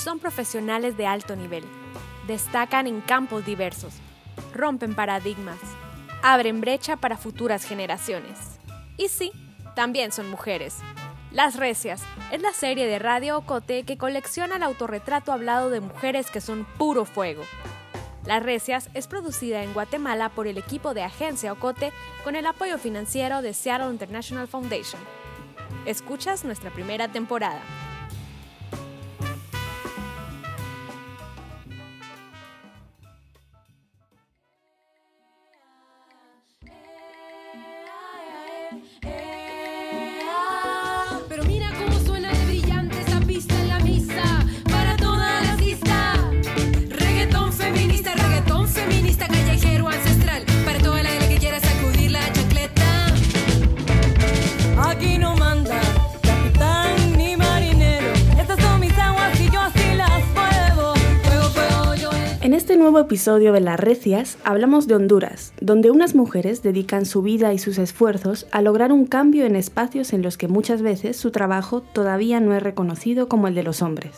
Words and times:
son 0.00 0.18
profesionales 0.18 0.96
de 0.96 1.06
alto 1.06 1.36
nivel. 1.36 1.64
Destacan 2.26 2.86
en 2.86 3.02
campos 3.02 3.44
diversos, 3.44 3.94
rompen 4.54 4.94
paradigmas, 4.94 5.58
abren 6.22 6.60
brecha 6.60 6.96
para 6.96 7.18
futuras 7.18 7.64
generaciones. 7.64 8.38
Y 8.96 9.08
sí, 9.08 9.30
también 9.76 10.10
son 10.10 10.30
mujeres. 10.30 10.78
Las 11.32 11.56
Recias 11.56 12.02
es 12.32 12.40
la 12.40 12.52
serie 12.52 12.86
de 12.86 12.98
Radio 12.98 13.38
Ocote 13.38 13.84
que 13.84 13.98
colecciona 13.98 14.56
el 14.56 14.62
autorretrato 14.62 15.32
hablado 15.32 15.70
de 15.70 15.80
mujeres 15.80 16.30
que 16.30 16.40
son 16.40 16.66
puro 16.78 17.04
fuego. 17.04 17.42
Las 18.24 18.42
Recias 18.42 18.88
es 18.94 19.06
producida 19.06 19.62
en 19.62 19.72
Guatemala 19.72 20.30
por 20.30 20.46
el 20.46 20.58
equipo 20.58 20.94
de 20.94 21.02
Agencia 21.02 21.52
Ocote 21.52 21.92
con 22.24 22.36
el 22.36 22.46
apoyo 22.46 22.78
financiero 22.78 23.42
de 23.42 23.54
Seattle 23.54 23.90
International 23.90 24.48
Foundation. 24.48 25.00
Escuchas 25.84 26.44
nuestra 26.44 26.70
primera 26.70 27.08
temporada. 27.08 27.60
Nuevo 62.80 62.98
episodio 62.98 63.52
de 63.52 63.60
Las 63.60 63.78
Recias 63.78 64.38
hablamos 64.42 64.86
de 64.86 64.94
Honduras, 64.94 65.52
donde 65.60 65.90
unas 65.90 66.14
mujeres 66.14 66.62
dedican 66.62 67.04
su 67.04 67.20
vida 67.20 67.52
y 67.52 67.58
sus 67.58 67.76
esfuerzos 67.76 68.46
a 68.52 68.62
lograr 68.62 68.90
un 68.90 69.04
cambio 69.04 69.44
en 69.44 69.54
espacios 69.54 70.14
en 70.14 70.22
los 70.22 70.38
que 70.38 70.48
muchas 70.48 70.80
veces 70.80 71.18
su 71.18 71.30
trabajo 71.30 71.82
todavía 71.82 72.40
no 72.40 72.56
es 72.56 72.62
reconocido 72.62 73.28
como 73.28 73.48
el 73.48 73.54
de 73.54 73.64
los 73.64 73.82
hombres. 73.82 74.16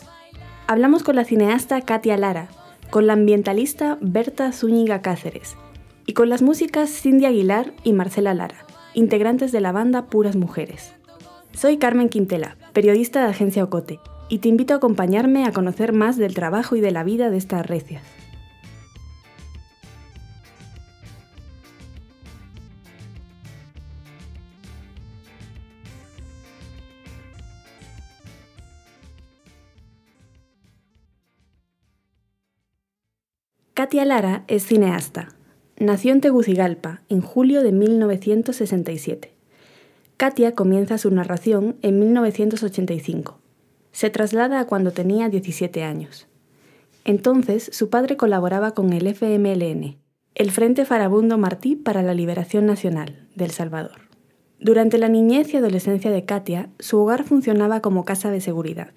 Hablamos 0.65 1.03
con 1.03 1.17
la 1.17 1.25
cineasta 1.25 1.81
Katia 1.81 2.15
Lara, 2.15 2.47
con 2.89 3.05
la 3.05 3.13
ambientalista 3.13 3.97
Berta 3.99 4.53
Zúñiga 4.53 5.01
Cáceres 5.01 5.57
y 6.05 6.13
con 6.13 6.29
las 6.29 6.41
músicas 6.41 6.89
Cindy 6.89 7.25
Aguilar 7.25 7.73
y 7.83 7.91
Marcela 7.91 8.33
Lara, 8.33 8.65
integrantes 8.93 9.51
de 9.51 9.59
la 9.59 9.73
banda 9.73 10.05
Puras 10.05 10.37
Mujeres. 10.37 10.93
Soy 11.51 11.75
Carmen 11.75 12.07
Quintela, 12.07 12.55
periodista 12.71 13.23
de 13.23 13.31
Agencia 13.31 13.65
Ocote, 13.65 13.99
y 14.29 14.37
te 14.37 14.47
invito 14.47 14.73
a 14.73 14.77
acompañarme 14.77 15.43
a 15.43 15.51
conocer 15.51 15.91
más 15.91 16.15
del 16.15 16.33
trabajo 16.33 16.77
y 16.77 16.79
de 16.79 16.91
la 16.91 17.03
vida 17.03 17.29
de 17.29 17.35
estas 17.35 17.67
recias. 17.67 18.12
Katia 33.75 34.05
Lara 34.05 34.43
es 34.47 34.67
cineasta. 34.67 35.29
Nació 35.79 36.11
en 36.11 36.21
Tegucigalpa 36.21 37.01
en 37.09 37.21
julio 37.21 37.63
de 37.63 37.71
1967. 37.71 39.33
Katia 40.15 40.53
comienza 40.53 40.99
su 40.99 41.09
narración 41.09 41.77
en 41.81 41.97
1985. 41.97 43.39
Se 43.91 44.11
traslada 44.11 44.59
a 44.59 44.67
cuando 44.67 44.91
tenía 44.91 45.27
17 45.27 45.83
años. 45.83 46.27
Entonces, 47.03 47.71
su 47.73 47.89
padre 47.89 48.15
colaboraba 48.15 48.75
con 48.75 48.93
el 48.93 49.07
FMLN, 49.07 49.97
el 50.35 50.51
Frente 50.51 50.85
Farabundo 50.85 51.39
Martí 51.39 51.75
para 51.75 52.03
la 52.03 52.13
Liberación 52.13 52.67
Nacional, 52.67 53.27
del 53.33 53.49
Salvador. 53.49 54.01
Durante 54.59 54.99
la 54.99 55.09
niñez 55.09 55.51
y 55.51 55.57
adolescencia 55.57 56.11
de 56.11 56.25
Katia, 56.25 56.69
su 56.77 56.99
hogar 56.99 57.23
funcionaba 57.23 57.79
como 57.79 58.05
casa 58.05 58.29
de 58.29 58.39
seguridad. 58.39 58.91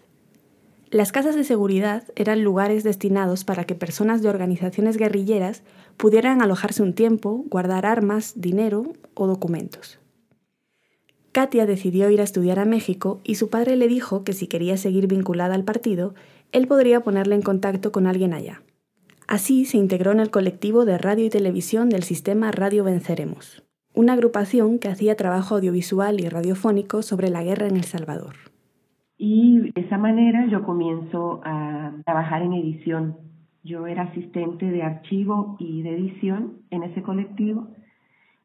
Las 0.90 1.10
casas 1.10 1.34
de 1.34 1.42
seguridad 1.42 2.04
eran 2.14 2.44
lugares 2.44 2.84
destinados 2.84 3.44
para 3.44 3.64
que 3.64 3.74
personas 3.74 4.22
de 4.22 4.28
organizaciones 4.28 4.96
guerrilleras 4.96 5.62
pudieran 5.96 6.42
alojarse 6.42 6.82
un 6.82 6.94
tiempo, 6.94 7.44
guardar 7.48 7.86
armas, 7.86 8.34
dinero 8.36 8.92
o 9.14 9.26
documentos. 9.26 9.98
Katia 11.32 11.66
decidió 11.66 12.08
ir 12.08 12.20
a 12.20 12.24
estudiar 12.24 12.60
a 12.60 12.64
México 12.64 13.20
y 13.24 13.34
su 13.34 13.50
padre 13.50 13.76
le 13.76 13.88
dijo 13.88 14.22
que 14.22 14.32
si 14.32 14.46
quería 14.46 14.76
seguir 14.76 15.08
vinculada 15.08 15.54
al 15.54 15.64
partido, 15.64 16.14
él 16.52 16.68
podría 16.68 17.00
ponerle 17.00 17.34
en 17.34 17.42
contacto 17.42 17.90
con 17.90 18.06
alguien 18.06 18.32
allá. 18.32 18.62
Así 19.26 19.64
se 19.64 19.76
integró 19.76 20.12
en 20.12 20.20
el 20.20 20.30
colectivo 20.30 20.84
de 20.84 20.98
radio 20.98 21.26
y 21.26 21.30
televisión 21.30 21.88
del 21.90 22.04
sistema 22.04 22.52
Radio 22.52 22.84
Venceremos, 22.84 23.64
una 23.92 24.12
agrupación 24.12 24.78
que 24.78 24.88
hacía 24.88 25.16
trabajo 25.16 25.56
audiovisual 25.56 26.20
y 26.20 26.28
radiofónico 26.28 27.02
sobre 27.02 27.28
la 27.28 27.42
guerra 27.42 27.66
en 27.66 27.76
El 27.76 27.84
Salvador. 27.84 28.55
Y 29.18 29.70
de 29.70 29.80
esa 29.80 29.98
manera 29.98 30.46
yo 30.46 30.62
comienzo 30.62 31.40
a 31.44 31.92
trabajar 32.04 32.42
en 32.42 32.52
edición. 32.52 33.16
Yo 33.64 33.86
era 33.86 34.04
asistente 34.04 34.70
de 34.70 34.82
archivo 34.82 35.56
y 35.58 35.82
de 35.82 35.94
edición 35.96 36.58
en 36.70 36.82
ese 36.82 37.02
colectivo. 37.02 37.68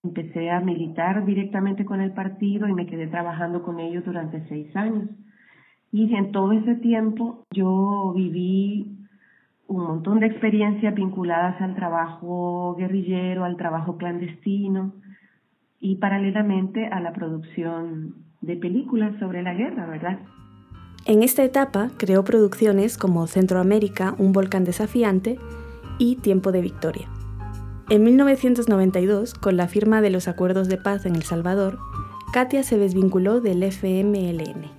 Empecé 0.03 0.49
a 0.49 0.61
militar 0.61 1.25
directamente 1.25 1.85
con 1.85 2.01
el 2.01 2.13
partido 2.13 2.67
y 2.67 2.73
me 2.73 2.87
quedé 2.87 3.07
trabajando 3.07 3.61
con 3.61 3.79
ellos 3.79 4.03
durante 4.05 4.47
seis 4.47 4.75
años. 4.75 5.09
Y 5.91 6.13
en 6.15 6.31
todo 6.31 6.53
ese 6.53 6.75
tiempo 6.75 7.43
yo 7.51 8.13
viví 8.15 8.97
un 9.67 9.83
montón 9.83 10.19
de 10.19 10.27
experiencias 10.27 10.95
vinculadas 10.95 11.61
al 11.61 11.75
trabajo 11.75 12.75
guerrillero, 12.77 13.43
al 13.43 13.57
trabajo 13.57 13.97
clandestino 13.97 14.93
y 15.79 15.97
paralelamente 15.97 16.87
a 16.87 16.99
la 16.99 17.13
producción 17.13 18.15
de 18.41 18.55
películas 18.55 19.17
sobre 19.19 19.43
la 19.43 19.53
guerra, 19.53 19.85
¿verdad? 19.85 20.19
En 21.05 21.23
esta 21.23 21.43
etapa 21.43 21.89
creó 21.97 22.23
producciones 22.23 22.97
como 22.97 23.25
Centroamérica, 23.25 24.13
un 24.19 24.33
volcán 24.33 24.65
desafiante 24.65 25.39
y 25.97 26.17
Tiempo 26.17 26.51
de 26.51 26.61
Victoria. 26.61 27.09
En 27.89 28.03
1992, 28.03 29.33
con 29.33 29.57
la 29.57 29.67
firma 29.67 30.01
de 30.01 30.11
los 30.11 30.27
acuerdos 30.27 30.67
de 30.67 30.77
paz 30.77 31.07
en 31.07 31.15
El 31.15 31.23
Salvador, 31.23 31.79
Katia 32.33 32.61
se 32.61 32.77
desvinculó 32.77 33.41
del 33.41 33.63
FMLN. 33.63 34.69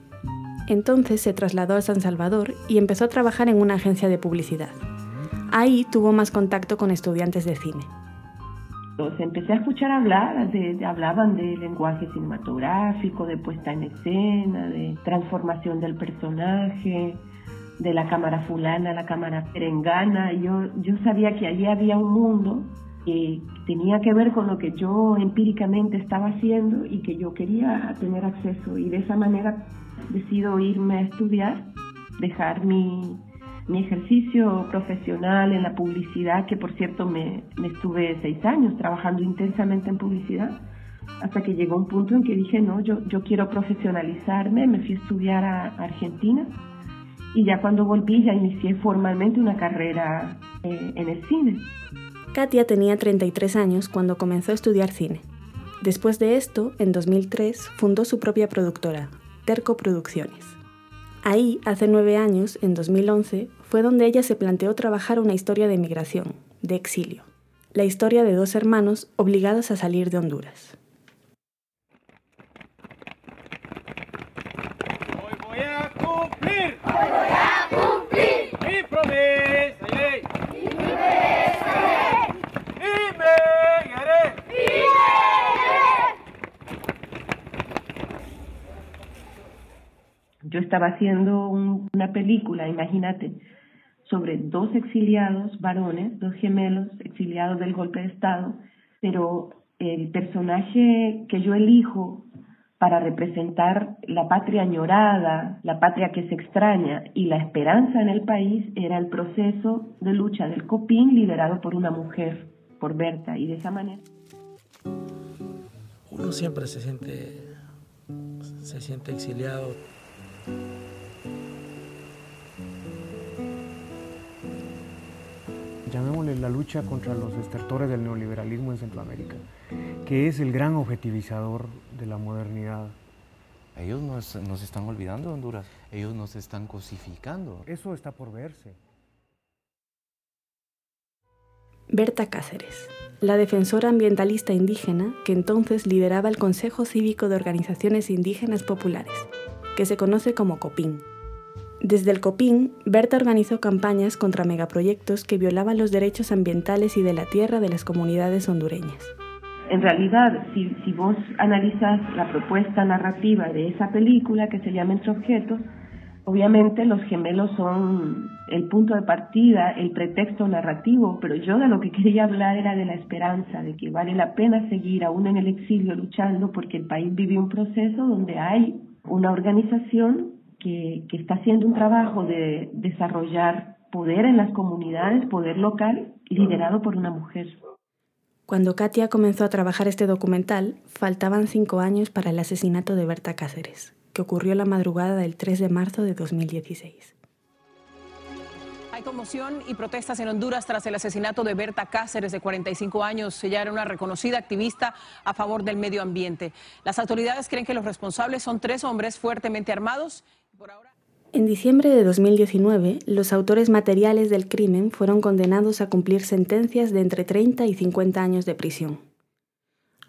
Entonces 0.68 1.20
se 1.20 1.32
trasladó 1.32 1.74
a 1.74 1.82
San 1.82 2.00
Salvador 2.00 2.54
y 2.68 2.78
empezó 2.78 3.04
a 3.04 3.08
trabajar 3.08 3.48
en 3.48 3.60
una 3.60 3.74
agencia 3.74 4.08
de 4.08 4.18
publicidad. 4.18 4.70
Ahí 5.50 5.84
tuvo 5.90 6.12
más 6.12 6.30
contacto 6.30 6.76
con 6.76 6.92
estudiantes 6.92 7.44
de 7.44 7.56
cine 7.56 7.84
empecé 9.19 9.53
a 9.53 9.56
escuchar 9.56 9.91
hablar, 9.91 10.50
de, 10.50 10.84
hablaban 10.84 11.36
de 11.36 11.56
lenguaje 11.56 12.06
cinematográfico, 12.12 13.26
de 13.26 13.36
puesta 13.38 13.72
en 13.72 13.84
escena, 13.84 14.69
de 14.69 14.97
transformación 15.04 15.80
del 15.80 15.97
personaje, 15.97 17.16
de 17.78 17.94
la 17.94 18.08
cámara 18.08 18.41
fulana, 18.42 18.92
la 18.92 19.06
cámara 19.06 19.44
perengana. 19.52 20.32
Yo, 20.32 20.66
yo 20.82 20.97
sabía 21.04 21.36
que 21.36 21.47
allí 21.47 21.66
había 21.66 21.97
un 21.97 22.12
mundo 22.12 22.62
que 23.04 23.41
tenía 23.66 24.00
que 24.00 24.14
ver 24.14 24.32
con 24.32 24.47
lo 24.47 24.58
que 24.58 24.72
yo 24.72 25.16
empíricamente 25.16 25.97
estaba 25.97 26.28
haciendo 26.28 26.86
y 26.86 27.00
que 27.00 27.16
yo 27.16 27.34
quería 27.34 27.94
tener 27.98 28.25
acceso. 28.25 28.78
Y 28.78 28.88
de 28.88 28.98
esa 28.98 29.16
manera 29.16 29.64
decido 30.10 30.58
irme 30.58 30.98
a 30.98 31.00
estudiar, 31.02 31.64
dejar 32.20 32.64
mi, 32.64 33.16
mi 33.68 33.80
ejercicio 33.80 34.66
profesional 34.70 35.52
en 35.52 35.62
la 35.62 35.74
publicidad, 35.74 36.46
que 36.46 36.56
por 36.56 36.72
cierto 36.72 37.06
me, 37.06 37.44
estuve 37.64 38.18
seis 38.22 38.44
años 38.44 38.76
trabajando 38.76 39.22
intensamente 39.22 39.88
en 39.90 39.98
publicidad, 39.98 40.60
hasta 41.22 41.42
que 41.42 41.54
llegó 41.54 41.76
un 41.76 41.86
punto 41.86 42.14
en 42.14 42.22
que 42.22 42.34
dije, 42.34 42.60
no, 42.60 42.80
yo, 42.80 43.04
yo 43.08 43.22
quiero 43.22 43.48
profesionalizarme, 43.48 44.66
me 44.66 44.81
fui 44.81 44.94
a 44.94 44.98
estudiar 44.98 45.44
a 45.44 45.66
Argentina 45.76 46.46
y 47.34 47.44
ya 47.44 47.60
cuando 47.60 47.84
volví 47.84 48.25
ya 48.25 48.34
inicié 48.34 48.75
formalmente 48.76 49.40
una 49.40 49.56
carrera 49.56 50.38
eh, 50.62 50.92
en 50.94 51.08
el 51.08 51.25
cine. 51.28 51.58
Katia 52.34 52.66
tenía 52.66 52.96
33 52.96 53.56
años 53.56 53.88
cuando 53.88 54.16
comenzó 54.16 54.52
a 54.52 54.54
estudiar 54.54 54.90
cine. 54.90 55.20
Después 55.82 56.19
de 56.19 56.37
esto, 56.37 56.72
en 56.78 56.92
2003, 56.92 57.70
fundó 57.76 58.04
su 58.04 58.20
propia 58.20 58.48
productora, 58.48 59.08
Terco 59.44 59.76
Producciones. 59.76 60.62
Ahí, 61.24 61.60
hace 61.64 61.86
nueve 61.86 62.16
años, 62.16 62.58
en 62.62 62.74
2011, 62.74 63.48
fue 63.62 63.82
donde 63.82 64.06
ella 64.06 64.24
se 64.24 64.34
planteó 64.34 64.74
trabajar 64.74 65.20
una 65.20 65.34
historia 65.34 65.69
de 65.69 65.78
migración, 65.78 66.34
de 66.62 66.74
exilio, 66.74 67.22
la 67.72 67.84
historia 67.84 68.24
de 68.24 68.34
dos 68.34 68.56
hermanos 68.56 69.08
obligados 69.14 69.70
a 69.70 69.76
salir 69.76 70.10
de 70.10 70.19
Honduras. 70.19 70.76
Hoy 75.22 75.32
voy 75.46 75.58
a 75.60 75.92
cumplir. 75.92 76.78
Hoy 76.84 77.08
voy 77.08 77.28
a 77.30 77.68
cumplir. 77.70 78.58
Mi 78.66 78.82
promesa. 78.82 79.52
Yo 90.52 90.60
estaba 90.60 90.88
haciendo 90.88 91.49
una 91.49 92.12
película, 92.12 92.69
imagínate, 92.69 93.32
sobre 94.10 94.37
dos 94.37 94.75
exiliados 94.75 95.58
varones, 95.60 96.19
dos 96.20 96.34
gemelos 96.34 96.88
exiliados 97.00 97.58
del 97.58 97.72
golpe 97.72 98.00
de 98.00 98.08
Estado, 98.08 98.54
pero 99.00 99.50
el 99.78 100.10
personaje 100.10 101.25
que 101.31 101.40
yo 101.40 101.54
elijo 101.54 102.26
para 102.76 103.00
representar 103.00 103.96
la 104.06 104.28
patria 104.28 104.62
añorada, 104.62 105.60
la 105.62 105.81
patria 105.81 106.10
que 106.12 106.28
se 106.28 106.34
extraña 106.34 107.04
y 107.14 107.26
la 107.26 107.38
esperanza 107.38 108.02
en 108.02 108.10
el 108.10 108.22
país 108.22 108.66
era 108.75 108.99
el 108.99 109.06
proceso 109.06 109.96
de 110.00 110.12
lucha 110.12 110.49
del 110.49 110.66
COPIN 110.66 111.14
liderado 111.14 111.62
por 111.62 111.75
una 111.75 111.90
mujer, 111.90 112.49
por 112.78 112.94
Berta, 112.94 113.38
y 113.38 113.46
de 113.46 113.54
esa 113.54 113.70
manera. 113.70 114.02
Uno 116.10 116.31
siempre 116.32 116.66
se 116.66 116.81
siente, 116.81 117.54
se 118.60 118.81
siente 118.81 119.12
exiliado. 119.12 120.01
Llamémosle 125.92 126.36
la 126.36 126.48
lucha 126.48 126.82
contra 126.82 127.14
los 127.14 127.32
estertores 127.34 127.88
del 127.88 128.02
neoliberalismo 128.02 128.72
en 128.72 128.78
Centroamérica, 128.78 129.36
que 130.06 130.26
es 130.26 130.40
el 130.40 130.52
gran 130.52 130.74
objetivizador 130.74 131.66
de 131.98 132.06
la 132.06 132.16
modernidad. 132.16 132.88
Ellos 133.76 134.00
nos, 134.00 134.36
nos 134.36 134.62
están 134.62 134.84
olvidando, 134.88 135.32
Honduras. 135.32 135.66
Ellos 135.90 136.14
nos 136.14 136.34
están 136.36 136.66
cosificando. 136.66 137.62
Eso 137.66 137.94
está 137.94 138.10
por 138.10 138.32
verse. 138.32 138.74
Berta 141.88 142.30
Cáceres, 142.30 142.88
la 143.20 143.36
defensora 143.36 143.90
ambientalista 143.90 144.54
indígena 144.54 145.14
que 145.26 145.32
entonces 145.32 145.86
lideraba 145.86 146.30
el 146.30 146.38
Consejo 146.38 146.86
Cívico 146.86 147.28
de 147.28 147.36
Organizaciones 147.36 148.08
Indígenas 148.08 148.62
Populares, 148.62 149.12
que 149.76 149.86
se 149.86 149.96
conoce 149.96 150.34
como 150.34 150.58
COPIN. 150.58 151.00
Desde 151.80 152.12
el 152.12 152.20
COPIN, 152.20 152.70
Berta 152.86 153.16
organizó 153.16 153.58
campañas 153.58 154.16
contra 154.16 154.44
megaproyectos 154.44 155.24
que 155.24 155.36
violaban 155.36 155.78
los 155.78 155.90
derechos 155.90 156.30
ambientales 156.30 156.96
y 156.96 157.02
de 157.02 157.12
la 157.12 157.24
tierra 157.24 157.58
de 157.58 157.69
las 157.69 157.84
comunidades 157.84 158.48
hondureñas. 158.48 159.16
En 159.69 159.82
realidad, 159.82 160.46
si, 160.54 160.69
si 160.84 160.92
vos 160.92 161.16
analizas 161.38 162.00
la 162.14 162.30
propuesta 162.30 162.84
narrativa 162.84 163.48
de 163.48 163.69
esa 163.69 163.90
película 163.90 164.48
que 164.48 164.60
se 164.60 164.72
llama 164.72 164.92
Entre 164.92 165.10
Objetos, 165.10 165.60
obviamente 166.25 166.84
los 166.84 167.02
gemelos 167.04 167.50
son 167.56 168.28
el 168.48 168.68
punto 168.68 168.94
de 168.94 169.02
partida, 169.02 169.72
el 169.72 169.90
pretexto 169.90 170.46
narrativo, 170.46 171.18
pero 171.20 171.34
yo 171.36 171.58
de 171.58 171.68
lo 171.68 171.80
que 171.80 171.90
quería 171.90 172.25
hablar 172.25 172.58
era 172.58 172.76
de 172.76 172.84
la 172.84 172.94
esperanza, 172.94 173.62
de 173.62 173.75
que 173.76 173.90
vale 173.90 174.14
la 174.14 174.34
pena 174.34 174.68
seguir 174.68 175.04
aún 175.04 175.26
en 175.26 175.36
el 175.36 175.48
exilio 175.48 175.94
luchando 175.94 176.52
porque 176.52 176.76
el 176.76 176.86
país 176.86 177.12
vive 177.14 177.38
un 177.38 177.48
proceso 177.48 178.06
donde 178.06 178.38
hay 178.38 178.80
una 179.04 179.32
organización 179.32 180.32
que, 180.58 181.04
está 181.12 181.34
haciendo 181.34 181.66
un 181.66 181.75
trabajo 181.75 182.25
de 182.25 182.70
desarrollar 182.72 183.76
poder 183.90 184.25
en 184.25 184.37
las 184.37 184.52
comunidades, 184.52 185.26
poder 185.26 185.58
local, 185.58 186.14
liderado 186.28 186.81
por 186.81 186.96
una 186.96 187.10
mujer. 187.10 187.58
Cuando 188.46 188.75
Katia 188.75 189.08
comenzó 189.08 189.44
a 189.44 189.49
trabajar 189.49 189.88
este 189.88 190.06
documental, 190.06 190.76
faltaban 190.87 191.46
cinco 191.46 191.81
años 191.81 192.10
para 192.10 192.31
el 192.31 192.38
asesinato 192.38 192.96
de 192.96 193.06
Berta 193.06 193.34
Cáceres, 193.34 193.94
que 194.12 194.22
ocurrió 194.22 194.54
la 194.54 194.64
madrugada 194.64 195.16
del 195.16 195.37
3 195.37 195.58
de 195.58 195.69
marzo 195.69 196.02
de 196.02 196.14
2016. 196.14 197.16
Hay 198.92 199.02
conmoción 199.02 199.62
y 199.66 199.74
protestas 199.74 200.20
en 200.20 200.28
Honduras 200.28 200.66
tras 200.66 200.86
el 200.86 200.94
asesinato 200.94 201.44
de 201.44 201.54
Berta 201.54 201.86
Cáceres, 201.86 202.30
de 202.30 202.40
45 202.40 203.02
años. 203.02 203.42
Ella 203.42 203.62
era 203.62 203.72
una 203.72 203.86
reconocida 203.86 204.36
activista 204.38 204.94
a 205.24 205.32
favor 205.32 205.64
del 205.64 205.76
medio 205.76 206.02
ambiente. 206.02 206.52
Las 206.84 206.98
autoridades 206.98 207.48
creen 207.48 207.64
que 207.64 207.74
los 207.74 207.86
responsables 207.86 208.42
son 208.42 208.60
tres 208.60 208.84
hombres 208.84 209.18
fuertemente 209.18 209.72
armados 209.72 210.24
en 211.34 211.46
diciembre 211.46 211.88
de 211.88 212.04
2019, 212.04 212.98
los 213.06 213.32
autores 213.32 213.70
materiales 213.70 214.28
del 214.28 214.48
crimen 214.48 214.90
fueron 214.90 215.22
condenados 215.22 215.80
a 215.80 215.88
cumplir 215.88 216.26
sentencias 216.26 216.92
de 216.92 217.00
entre 217.00 217.24
30 217.24 217.64
y 217.64 217.72
50 217.72 218.22
años 218.22 218.44
de 218.44 218.54
prisión. 218.54 218.98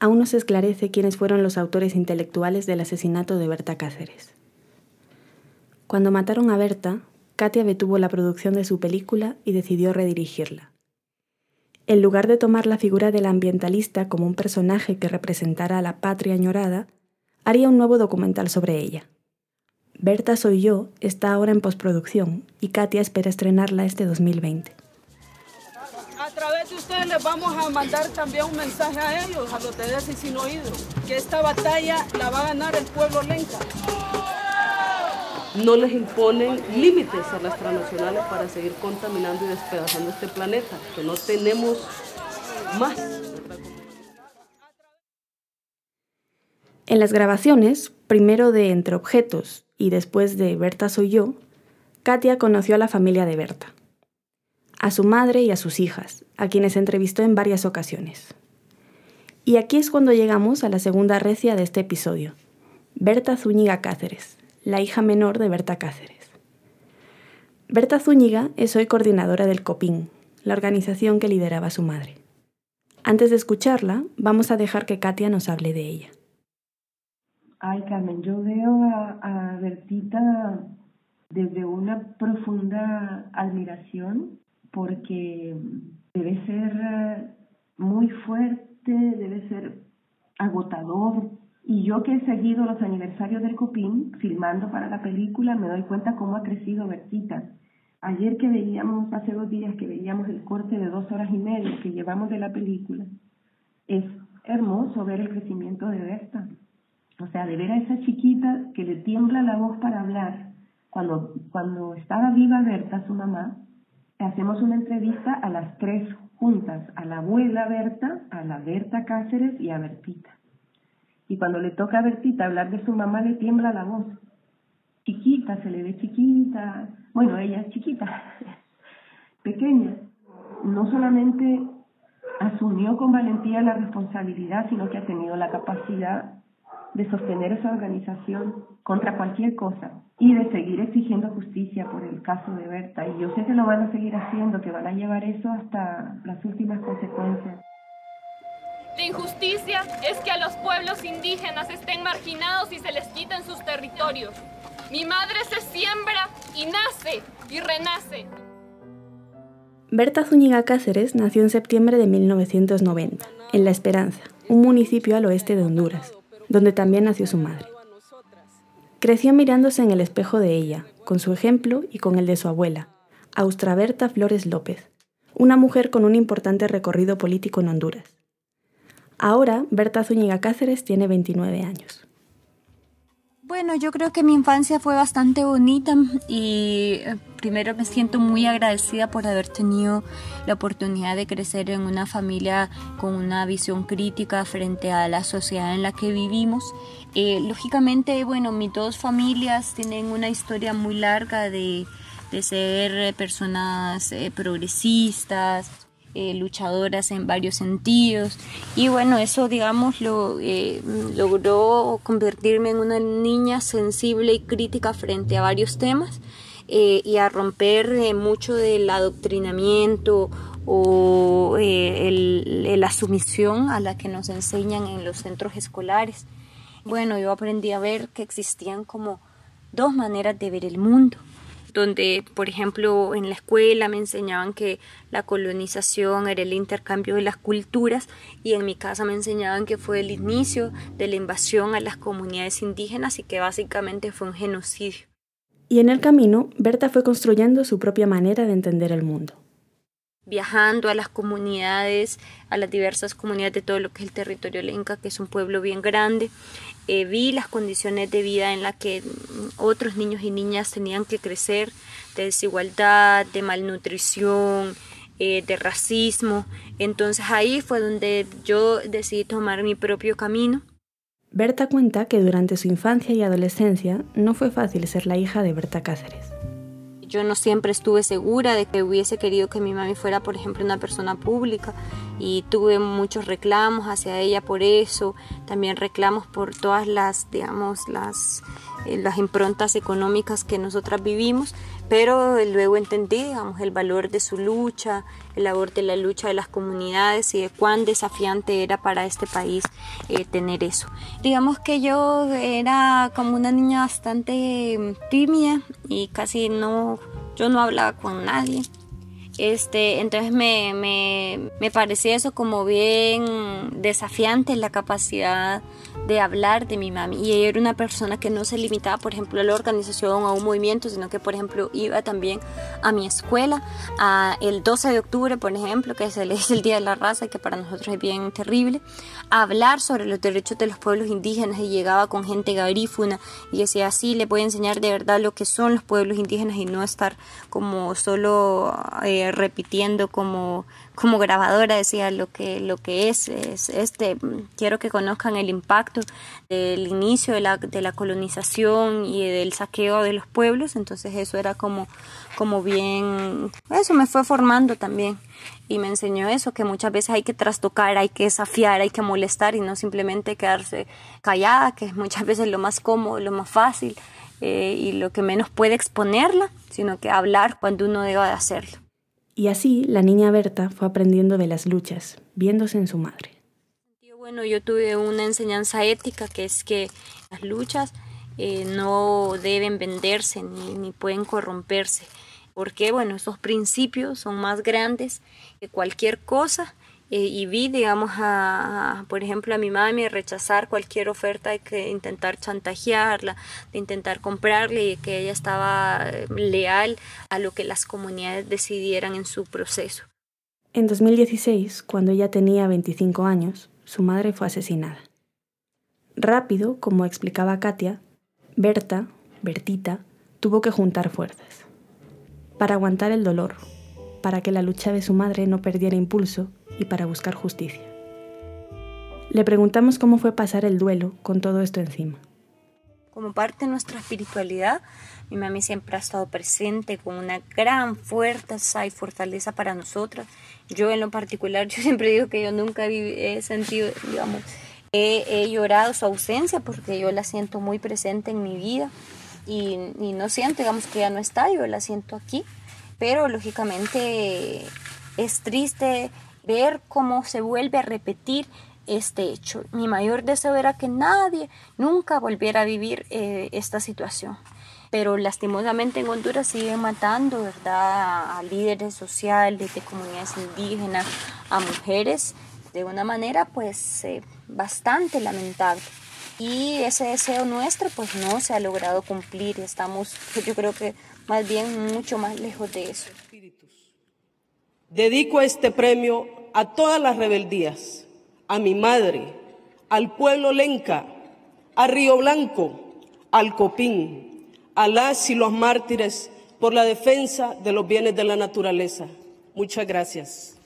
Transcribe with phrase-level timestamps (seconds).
[0.02, 4.34] Aún no se esclarece quiénes fueron los autores intelectuales del asesinato de Berta Cáceres.
[5.88, 7.00] Cuando mataron a Berta,
[7.36, 10.72] Katia detuvo la producción de su película y decidió redirigirla.
[11.88, 15.98] En lugar de tomar la figura del ambientalista como un personaje que representara a la
[15.98, 16.88] patria añorada,
[17.44, 19.06] haría un nuevo documental sobre ella.
[20.00, 24.72] Berta Soy Yo está ahora en postproducción y Katia espera estrenarla este 2020.
[26.20, 29.78] A través de ustedes les vamos a mandar también un mensaje a ellos, a los
[29.78, 30.36] de y sin
[31.06, 33.60] que esta batalla la va a ganar el pueblo lenca.
[35.56, 41.04] No les imponen límites a las transnacionales para seguir contaminando y despedazando este planeta, que
[41.04, 41.78] no tenemos
[42.80, 42.98] más.
[46.88, 51.36] En las grabaciones, primero de Entre Objetos y después de Berta Soy Yo,
[52.02, 53.74] Katia conoció a la familia de Berta,
[54.80, 58.34] a su madre y a sus hijas, a quienes entrevistó en varias ocasiones.
[59.46, 62.34] Y aquí es cuando llegamos a la segunda recia de este episodio,
[62.96, 66.32] Berta Zúñiga Cáceres, la hija menor de Berta Cáceres.
[67.68, 70.10] Berta Zúñiga es hoy coordinadora del COPIN,
[70.44, 72.16] la organización que lideraba su madre.
[73.04, 76.10] Antes de escucharla, vamos a dejar que Katia nos hable de ella.
[77.60, 78.84] Ay, Carmen, yo veo
[79.22, 80.68] a, Bertita
[81.30, 84.40] desde una profunda admiración
[84.72, 85.56] porque
[86.14, 87.28] debe ser eh,
[87.78, 89.84] muy fuerte, debe ser
[90.38, 91.32] agotador.
[91.66, 95.84] Y yo que he seguido los aniversarios del Copín, filmando para la película, me doy
[95.84, 97.52] cuenta cómo ha crecido Bertita.
[98.02, 101.80] Ayer que veíamos, hace dos días que veíamos el corte de dos horas y media
[101.82, 103.06] que llevamos de la película,
[103.88, 104.04] es
[104.44, 106.50] hermoso ver el crecimiento de Berta.
[107.22, 110.52] O sea, de ver a esa chiquita que le tiembla la voz para hablar.
[110.90, 113.58] Cuando, cuando estaba viva Berta, su mamá,
[114.20, 119.60] hacemos una entrevista a las tres juntas, a la abuela Berta, a la Berta Cáceres
[119.62, 120.32] y a Bertita.
[121.34, 124.06] Y cuando le toca a Bertita hablar de su mamá, le tiembla la voz.
[125.04, 126.90] Chiquita, se le ve chiquita.
[127.12, 128.06] Bueno, ella es chiquita,
[129.44, 129.96] pequeña.
[130.64, 131.60] No solamente
[132.40, 136.36] asumió con valentía la responsabilidad, sino que ha tenido la capacidad
[136.94, 142.54] de sostener esa organización contra cualquier cosa y de seguir exigiendo justicia por el caso
[142.54, 143.08] de Berta.
[143.08, 146.16] Y yo sé que lo van a seguir haciendo, que van a llevar eso hasta
[146.26, 147.60] las últimas consecuencias.
[149.04, 153.60] La injusticia es que a los pueblos indígenas estén marginados y se les quiten sus
[153.66, 154.34] territorios.
[154.92, 158.26] Mi madre se siembra y nace y renace.
[159.92, 165.58] Berta Zúñiga Cáceres nació en septiembre de 1990, en La Esperanza, un municipio al oeste
[165.58, 166.14] de Honduras
[166.48, 167.66] donde también nació su madre.
[169.00, 172.48] Creció mirándose en el espejo de ella, con su ejemplo y con el de su
[172.48, 172.88] abuela,
[173.36, 174.88] Austraberta Flores López,
[175.34, 178.23] una mujer con un importante recorrido político en Honduras.
[179.24, 182.06] Ahora, Berta Zúñiga Cáceres tiene 29 años.
[183.42, 185.96] Bueno, yo creo que mi infancia fue bastante bonita
[186.28, 190.04] y eh, primero me siento muy agradecida por haber tenido
[190.46, 195.74] la oportunidad de crecer en una familia con una visión crítica frente a la sociedad
[195.74, 196.74] en la que vivimos.
[197.16, 201.88] Eh, lógicamente, bueno, mis dos familias tienen una historia muy larga de,
[202.42, 205.83] ser personas eh, progresistas,
[206.16, 208.38] eh, luchadoras en varios sentidos.
[208.76, 210.80] Y bueno eso digamos lo eh,
[211.16, 216.22] logró convertirme en una niña sensible y crítica frente a varios temas
[216.68, 220.30] eh, y a romper mucho del adoctrinamiento
[220.68, 226.28] o la sumisión a la que nos enseñan en los centros escolares.
[226.86, 229.20] Bueno yo aprendí a ver que existían como
[229.72, 231.18] dos maneras de ver el mundo
[231.74, 234.80] donde, por ejemplo, en la escuela me enseñaban que
[235.12, 238.08] la colonización era el intercambio de las culturas
[238.44, 241.98] y en mi casa me enseñaban que fue el inicio de la invasión a las
[241.98, 245.08] comunidades indígenas y que básicamente fue un genocidio.
[245.70, 249.44] Y en el camino, Berta fue construyendo su propia manera de entender el mundo
[250.26, 254.62] viajando a las comunidades, a las diversas comunidades de todo lo que es el territorio
[254.62, 256.30] lenca, que es un pueblo bien grande.
[256.88, 259.04] Eh, vi las condiciones de vida en las que
[259.58, 261.72] otros niños y niñas tenían que crecer,
[262.16, 264.76] de desigualdad, de malnutrición,
[265.20, 266.46] eh, de racismo.
[266.80, 270.62] Entonces ahí fue donde yo decidí tomar mi propio camino.
[271.32, 275.54] Berta cuenta que durante su infancia y adolescencia no fue fácil ser la hija de
[275.54, 276.33] Berta Cáceres.
[277.14, 280.66] Yo no siempre estuve segura de que hubiese querido que mi mami fuera, por ejemplo,
[280.66, 281.76] una persona pública
[282.18, 285.14] y tuve muchos reclamos hacia ella por eso,
[285.46, 288.42] también reclamos por todas las, digamos, las,
[288.88, 291.54] eh, las improntas económicas que nosotras vivimos,
[291.94, 296.34] pero luego entendí, digamos, el valor de su lucha, el valor de la lucha de
[296.34, 299.64] las comunidades y de cuán desafiante era para este país
[300.10, 300.88] eh, tener eso.
[301.22, 306.98] Digamos que yo era como una niña bastante mm, tímida y casi no,
[307.36, 308.64] yo no hablaba con nadie.
[309.38, 315.64] Este, entonces me, me, me parecía eso como bien desafiante la capacidad
[316.08, 317.18] de hablar de mi mami.
[317.18, 320.32] Y ella era una persona que no se limitaba, por ejemplo, a la organización a
[320.32, 322.40] un movimiento, sino que, por ejemplo, iba también
[322.82, 323.64] a mi escuela,
[324.00, 326.96] a el 12 de octubre, por ejemplo, que es el, es el Día de la
[326.96, 328.82] Raza, que para nosotros es bien terrible,
[329.30, 333.20] a hablar sobre los derechos de los pueblos indígenas y llegaba con gente garífuna
[333.52, 336.58] y decía, sí, le voy a enseñar de verdad lo que son los pueblos indígenas
[336.58, 337.18] y no estar
[337.50, 340.66] como solo eh, repitiendo como
[340.96, 344.18] como grabadora decía lo que lo que es, es este
[344.58, 346.02] quiero que conozcan el impacto
[346.50, 350.76] del inicio de la, de la colonización y del saqueo de los pueblos.
[350.76, 351.88] Entonces eso era como
[352.36, 355.18] como bien eso me fue formando también.
[355.68, 359.02] Y me enseñó eso que muchas veces hay que trastocar hay que desafiar hay que
[359.02, 360.88] molestar y no simplemente quedarse
[361.22, 363.96] callada que es muchas veces lo más cómodo lo más fácil
[364.42, 368.83] eh, y lo que menos puede exponerla sino que hablar cuando uno deba de hacerlo
[369.36, 373.32] y así la niña Berta fue aprendiendo de las luchas, viéndose en su madre.
[374.18, 376.90] Bueno, yo tuve una enseñanza ética que es que
[377.30, 377.94] las luchas
[378.38, 382.06] eh, no deben venderse ni, ni pueden corromperse,
[382.54, 385.22] porque bueno, esos principios son más grandes
[385.60, 386.74] que cualquier cosa
[387.16, 391.92] eh, y vi, digamos, a, por ejemplo, a mi mami rechazar cualquier oferta de que
[391.92, 393.36] intentar chantajearla,
[393.72, 396.98] de intentar comprarle y que ella estaba eh, leal
[397.30, 400.06] a lo que las comunidades decidieran en su proceso.
[400.74, 404.98] En 2016, cuando ella tenía 25 años, su madre fue asesinada.
[406.16, 408.02] Rápido, como explicaba Katia,
[408.56, 409.06] Berta,
[409.44, 410.00] Bertita,
[410.40, 411.64] tuvo que juntar fuerzas
[412.58, 413.54] para aguantar el dolor,
[414.24, 416.50] para que la lucha de su madre no perdiera impulso
[416.84, 417.82] y para buscar justicia.
[419.30, 422.20] Le preguntamos cómo fue pasar el duelo con todo esto encima.
[423.12, 424.82] Como parte de nuestra espiritualidad,
[425.30, 430.28] mi mami siempre ha estado presente con una gran fuerza y fortaleza para nosotras.
[430.70, 434.42] Yo en lo particular, yo siempre digo que yo nunca he sentido, digamos,
[434.92, 438.92] he, he, llorado su ausencia porque yo la siento muy presente en mi vida
[439.48, 442.44] y, y no siento, digamos, que ya no está, yo la siento aquí,
[443.00, 444.64] pero lógicamente
[445.18, 446.12] es triste
[446.44, 448.48] ver cómo se vuelve a repetir
[448.88, 449.64] este hecho.
[449.72, 454.38] Mi mayor deseo era que nadie nunca volviera a vivir eh, esta situación.
[454.92, 458.38] Pero lastimosamente en Honduras siguen matando, ¿verdad?
[458.38, 461.06] A líderes sociales, de comunidades indígenas,
[461.50, 462.36] a mujeres,
[462.74, 465.82] de una manera pues eh, bastante lamentable.
[466.40, 469.60] y ese deseo nuestro pues no se ha logrado cumplir.
[469.60, 470.94] Estamos, yo creo que
[471.28, 473.10] más bien mucho más lejos de eso.
[474.94, 478.06] Dedico este premio a todas las rebeldías,
[478.48, 479.34] a mi madre,
[479.90, 481.08] al pueblo lenca,
[481.76, 482.80] a Río Blanco,
[483.32, 484.46] al Copín,
[484.76, 489.08] a las y los mártires por la defensa de los bienes de la naturaleza.
[489.56, 490.58] Muchas gracias.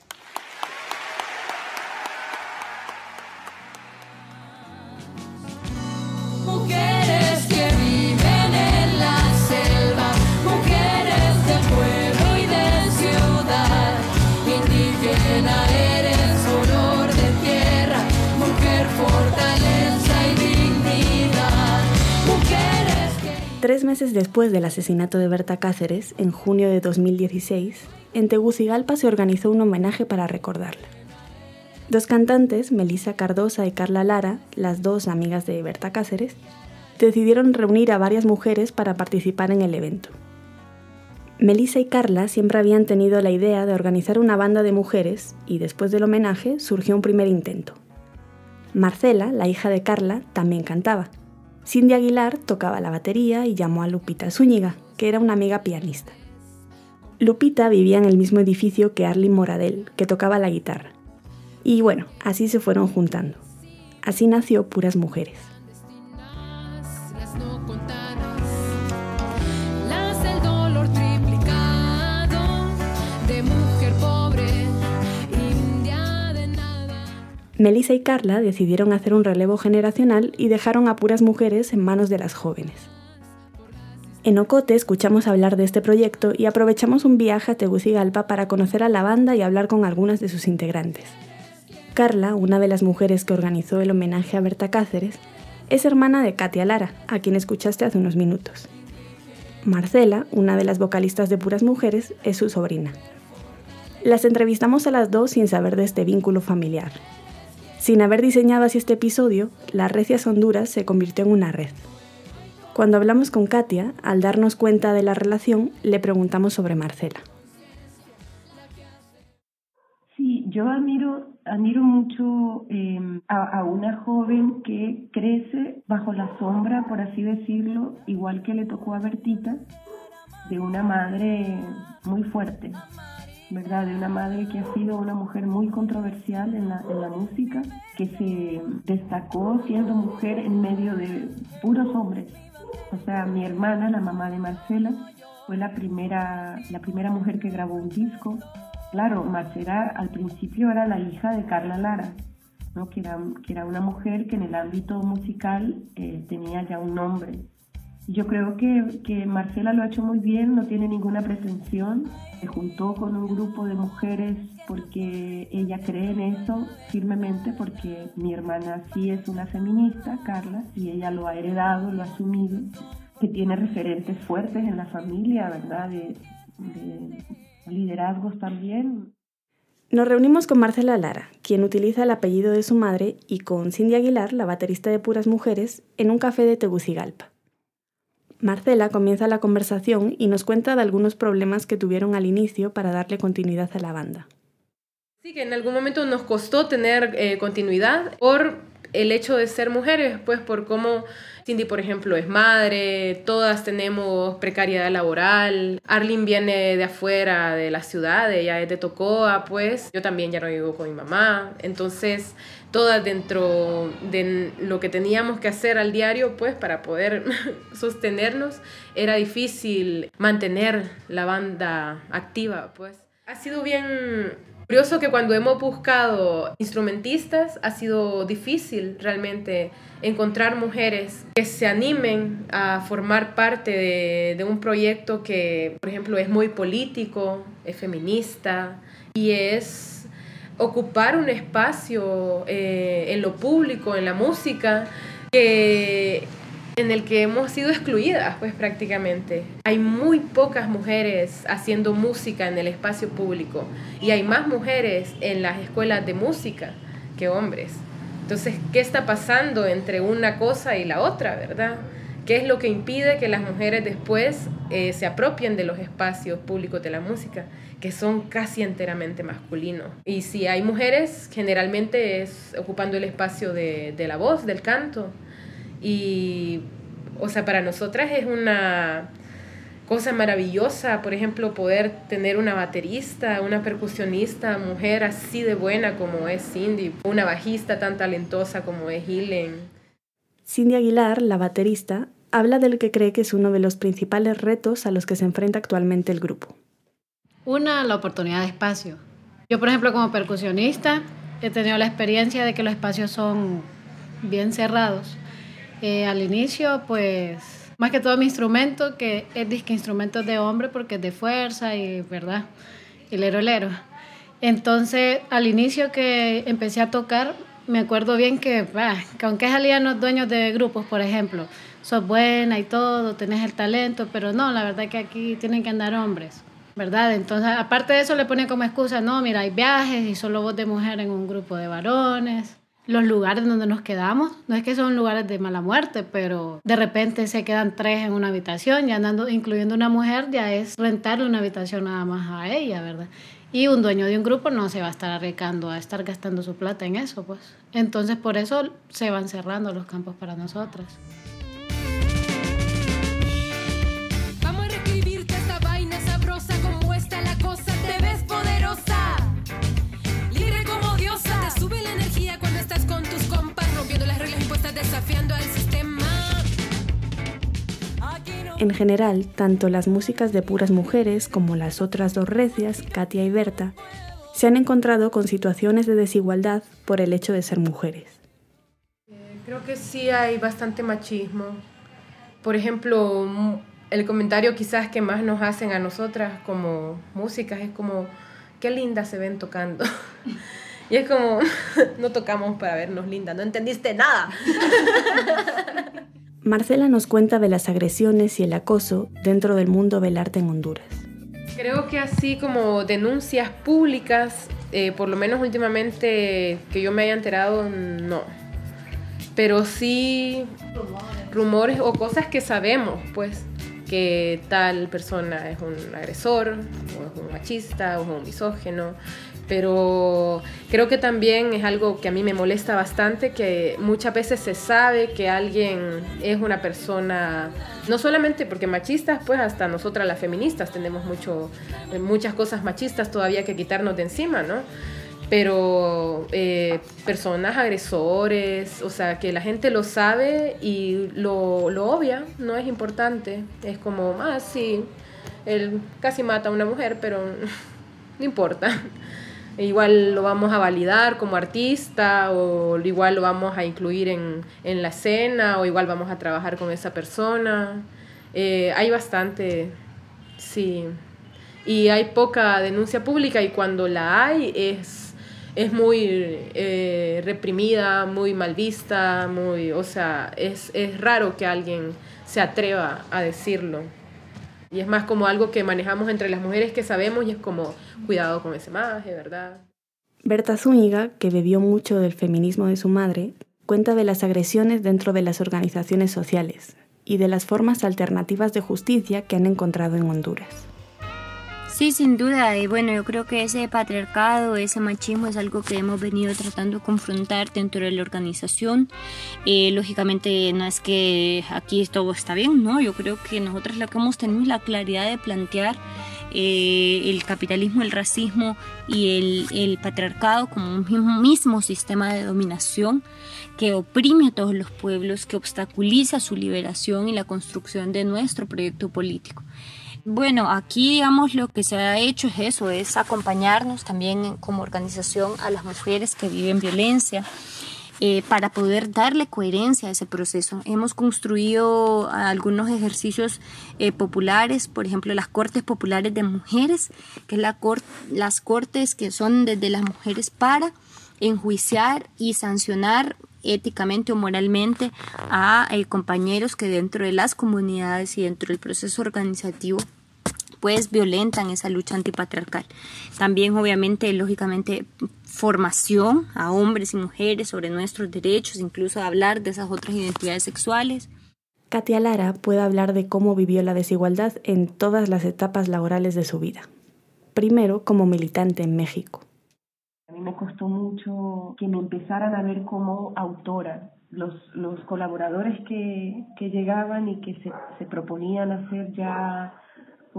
[23.98, 27.80] Meses después del asesinato de Berta Cáceres, en junio de 2016,
[28.14, 30.86] en Tegucigalpa se organizó un homenaje para recordarla.
[31.88, 36.36] Dos cantantes, Melissa Cardosa y Carla Lara, las dos amigas de Berta Cáceres,
[37.00, 40.10] decidieron reunir a varias mujeres para participar en el evento.
[41.40, 45.58] Melissa y Carla siempre habían tenido la idea de organizar una banda de mujeres y
[45.58, 47.74] después del homenaje surgió un primer intento.
[48.74, 51.10] Marcela, la hija de Carla, también cantaba.
[51.68, 56.12] Cindy Aguilar tocaba la batería y llamó a Lupita Zúñiga, que era una amiga pianista.
[57.18, 60.92] Lupita vivía en el mismo edificio que Arlene Moradel, que tocaba la guitarra.
[61.64, 63.36] Y bueno, así se fueron juntando.
[64.00, 65.36] Así nació Puras Mujeres.
[77.58, 82.08] Melissa y Carla decidieron hacer un relevo generacional y dejaron a Puras Mujeres en manos
[82.08, 82.76] de las jóvenes.
[84.22, 88.84] En Ocote escuchamos hablar de este proyecto y aprovechamos un viaje a Tegucigalpa para conocer
[88.84, 91.06] a la banda y hablar con algunas de sus integrantes.
[91.94, 95.18] Carla, una de las mujeres que organizó el homenaje a Berta Cáceres,
[95.68, 98.68] es hermana de Katia Lara, a quien escuchaste hace unos minutos.
[99.64, 102.92] Marcela, una de las vocalistas de Puras Mujeres, es su sobrina.
[104.04, 106.92] Las entrevistamos a las dos sin saber de este vínculo familiar.
[107.78, 111.70] Sin haber diseñado así este episodio, las Recias Honduras se convirtió en una red.
[112.74, 117.20] Cuando hablamos con Katia, al darnos cuenta de la relación, le preguntamos sobre Marcela.
[120.16, 126.84] Sí, yo admiro, admiro mucho eh, a, a una joven que crece bajo la sombra,
[126.88, 129.56] por así decirlo, igual que le tocó a Bertita,
[130.50, 131.58] de una madre
[132.04, 132.72] muy fuerte,
[133.50, 133.86] ¿verdad?
[133.86, 137.62] De una madre que ha sido una mujer muy controversial en la, en la música,
[137.96, 141.30] que se destacó siendo mujer en medio de
[141.62, 142.26] puros hombres.
[142.92, 144.92] O sea, mi hermana, la mamá de Marcela,
[145.46, 148.38] fue la primera, la primera mujer que grabó un disco.
[148.92, 152.12] Claro, Marcela al principio era la hija de Carla Lara,
[152.74, 152.88] ¿no?
[152.88, 156.94] que, era, que era una mujer que en el ámbito musical eh, tenía ya un
[156.94, 157.32] nombre.
[158.10, 162.04] Yo creo que, Marcela lo ha hecho muy bien, no tiene ninguna pretensión.
[162.40, 164.34] Se juntó con un grupo de mujeres
[164.66, 170.88] porque ella cree en eso firmemente, porque mi hermana sí es una feminista, Carla, y
[170.88, 172.60] ella lo ha heredado, lo ha asumido,
[173.20, 175.90] que tiene referentes fuertes en la familia, ¿verdad?
[175.90, 176.16] De
[177.66, 179.12] liderazgos también.
[179.90, 183.96] Nos reunimos con Marcela Lara, quien utiliza el apellido de su madre, y con Cindy
[183.96, 187.32] Aguilar, la baterista de Puras Mujeres, en un café de Tegucigalpa.
[188.40, 192.92] Marcela comienza la conversación y nos cuenta de algunos problemas que tuvieron al inicio para
[192.92, 194.28] darle continuidad a la banda.
[195.22, 198.58] Sí, que en algún momento nos costó tener eh, continuidad por
[198.92, 201.04] el hecho de ser mujeres, pues por cómo
[201.48, 207.82] Cindy, por ejemplo, es madre, todas tenemos precariedad laboral, Arlene viene de afuera de la
[207.82, 212.34] ciudad, ella es de Tocoa, pues yo también ya no vivo con mi mamá, entonces
[212.70, 217.24] todas dentro de lo que teníamos que hacer al diario, pues para poder
[217.72, 218.60] sostenernos,
[218.94, 222.94] era difícil mantener la banda activa, pues.
[223.24, 224.36] Ha sido bien
[224.68, 229.70] curioso que cuando hemos buscado instrumentistas ha sido difícil realmente
[230.02, 233.70] encontrar mujeres que se animen a formar parte
[234.36, 238.78] de, un proyecto que, por ejemplo, es muy político, es feminista
[239.14, 240.06] y es
[240.58, 244.86] ocupar un espacio eh, en lo público, en la música,
[245.32, 246.28] que
[246.78, 249.42] en el que hemos sido excluidas, pues prácticamente.
[249.64, 253.66] Hay muy pocas mujeres haciendo música en el espacio público
[254.00, 256.70] y hay más mujeres en las escuelas de música
[257.18, 257.72] que hombres.
[258.22, 261.78] Entonces, ¿qué está pasando entre una cosa y la otra, verdad?
[262.26, 266.38] ¿Qué es lo que impide que las mujeres después eh, se apropien de los espacios
[266.38, 267.46] públicos de la música,
[267.80, 269.88] que son casi enteramente masculinos?
[270.04, 275.10] Y si hay mujeres, generalmente es ocupando el espacio de, de la voz, del canto,
[275.80, 276.60] Y,
[277.20, 279.10] o sea, para nosotras es una
[279.88, 286.28] cosa maravillosa, por ejemplo, poder tener una baterista, una percusionista, mujer así de buena como
[286.28, 289.56] es Cindy, una bajista tan talentosa como es Helen.
[290.46, 294.84] Cindy Aguilar, la baterista, habla del que cree que es uno de los principales retos
[294.84, 296.54] a los que se enfrenta actualmente el grupo.
[297.46, 298.98] Una, la oportunidad de espacio.
[299.48, 301.02] Yo, por ejemplo, como percusionista,
[301.40, 303.62] he tenido la experiencia de que los espacios son
[304.22, 305.16] bien cerrados.
[305.80, 307.38] Eh, al inicio, pues,
[307.78, 311.76] más que todo mi instrumento, que es disque instrumento de hombre porque es de fuerza
[311.76, 312.46] y, ¿verdad?
[313.10, 313.70] Y lero, lero.
[314.40, 317.34] Entonces, al inicio que empecé a tocar,
[317.66, 318.66] me acuerdo bien que,
[319.18, 321.46] que aunque salían los dueños de grupos, por ejemplo,
[321.82, 325.70] sos buena y todo, tenés el talento, pero no, la verdad que aquí tienen que
[325.70, 326.42] andar hombres.
[326.78, 327.12] ¿verdad?
[327.14, 330.54] Entonces, aparte de eso, le pone como excusa, no, mira, hay viajes y solo vos
[330.54, 332.57] de mujer en un grupo de varones.
[332.88, 336.74] Los lugares donde nos quedamos, no es que son lugares de mala muerte, pero de
[336.74, 341.26] repente se quedan tres en una habitación, y andando, incluyendo una mujer, ya es rentarle
[341.26, 343.08] una habitación nada más a ella, ¿verdad?
[343.52, 346.42] Y un dueño de un grupo no se va a estar arriesgando a estar gastando
[346.42, 347.40] su plata en eso, pues.
[347.74, 350.86] Entonces, por eso se van cerrando los campos para nosotras.
[368.60, 373.30] En general, tanto las músicas de puras mujeres como las otras dos recias, Katia y
[373.30, 373.72] Berta,
[374.34, 378.20] se han encontrado con situaciones de desigualdad por el hecho de ser mujeres.
[379.46, 381.44] Creo que sí hay bastante machismo.
[382.42, 388.06] Por ejemplo, el comentario quizás que más nos hacen a nosotras como músicas es como,
[388.58, 389.84] qué lindas se ven tocando.
[390.90, 391.40] Y es como,
[391.98, 394.30] no tocamos para vernos lindas, no entendiste nada.
[396.42, 400.48] Marcela nos cuenta de las agresiones y el acoso dentro del mundo del arte en
[400.48, 400.86] Honduras.
[401.56, 407.14] Creo que así como denuncias públicas, eh, por lo menos últimamente que yo me haya
[407.14, 408.22] enterado, no.
[409.34, 410.46] Pero sí
[411.32, 413.44] rumores o cosas que sabemos, pues,
[413.88, 416.58] que tal persona es un agresor,
[416.98, 418.94] o es un machista, o es un misógeno,
[419.48, 424.38] pero creo que también es algo que a mí me molesta bastante, que muchas veces
[424.40, 427.50] se sabe que alguien es una persona,
[427.88, 431.50] no solamente porque machistas, pues hasta nosotras las feministas tenemos mucho,
[432.00, 434.56] muchas cosas machistas todavía que quitarnos de encima, ¿no?
[435.30, 442.24] Pero eh, personas agresores, o sea, que la gente lo sabe y lo, lo obvia,
[442.38, 443.44] no es importante.
[443.62, 444.84] Es como, ah, sí,
[445.44, 447.18] él casi mata a una mujer, pero
[448.18, 448.80] no importa.
[449.58, 454.42] E igual lo vamos a validar como artista o igual lo vamos a incluir en,
[454.62, 457.82] en la escena o igual vamos a trabajar con esa persona.
[458.34, 459.72] Eh, hay bastante,
[460.36, 460.84] sí.
[461.66, 465.14] Y hay poca denuncia pública y cuando la hay es,
[465.56, 471.94] es muy eh, reprimida, muy mal vista, muy, o sea, es, es raro que alguien
[472.26, 473.82] se atreva a decirlo.
[474.70, 477.74] Y es más como algo que manejamos entre las mujeres que sabemos y es como
[478.06, 479.58] cuidado con ese maje, ¿verdad?
[480.24, 483.34] Berta Zúñiga, que bebió mucho del feminismo de su madre,
[483.66, 488.60] cuenta de las agresiones dentro de las organizaciones sociales y de las formas alternativas de
[488.60, 490.66] justicia que han encontrado en Honduras.
[491.78, 492.58] Sí, sin duda.
[492.58, 496.78] Y bueno, yo creo que ese patriarcado, ese machismo es algo que hemos venido tratando
[496.80, 498.88] de confrontar dentro de la organización.
[499.46, 502.80] Eh, lógicamente no es que aquí todo está bien, ¿no?
[502.80, 505.76] Yo creo que nosotros lo que hemos tenido es la claridad de plantear
[506.32, 508.56] eh, el capitalismo, el racismo
[508.88, 513.04] y el, patriarcado como un mismo sistema de dominación
[513.56, 518.46] que oprime a todos los pueblos, que obstaculiza su liberación y la construcción de nuestro
[518.46, 519.44] proyecto político.
[520.10, 525.32] Bueno, aquí digamos lo que se ha hecho es eso, es acompañarnos también como organización
[525.38, 527.26] a las mujeres que viven violencia.
[528.00, 530.62] Eh, para poder darle coherencia a ese proceso.
[530.64, 533.40] Hemos construido algunos ejercicios
[533.80, 536.92] eh, populares, por ejemplo, las cortes populares de mujeres,
[537.26, 537.58] que es la
[538.12, 540.72] las cortes que son desde las mujeres para
[541.18, 544.92] enjuiciar y sancionar éticamente o moralmente
[545.28, 549.78] a eh, compañeros que dentro de las comunidades y dentro del proceso organizativo
[550.60, 552.64] pues violentan esa lucha antipatriarcal.
[553.18, 554.84] También obviamente, lógicamente,
[555.24, 561.08] formación a hombres y mujeres sobre nuestros derechos, incluso hablar de esas otras identidades sexuales.
[561.68, 566.24] Katia Lara puede hablar de cómo vivió la desigualdad en todas las etapas laborales de
[566.24, 566.62] su vida.
[567.34, 569.20] Primero, como militante en México.
[570.08, 575.60] A mí me costó mucho que me empezaran a ver como autora los, los colaboradores
[575.66, 579.52] que, que llegaban y que se, se proponían hacer ya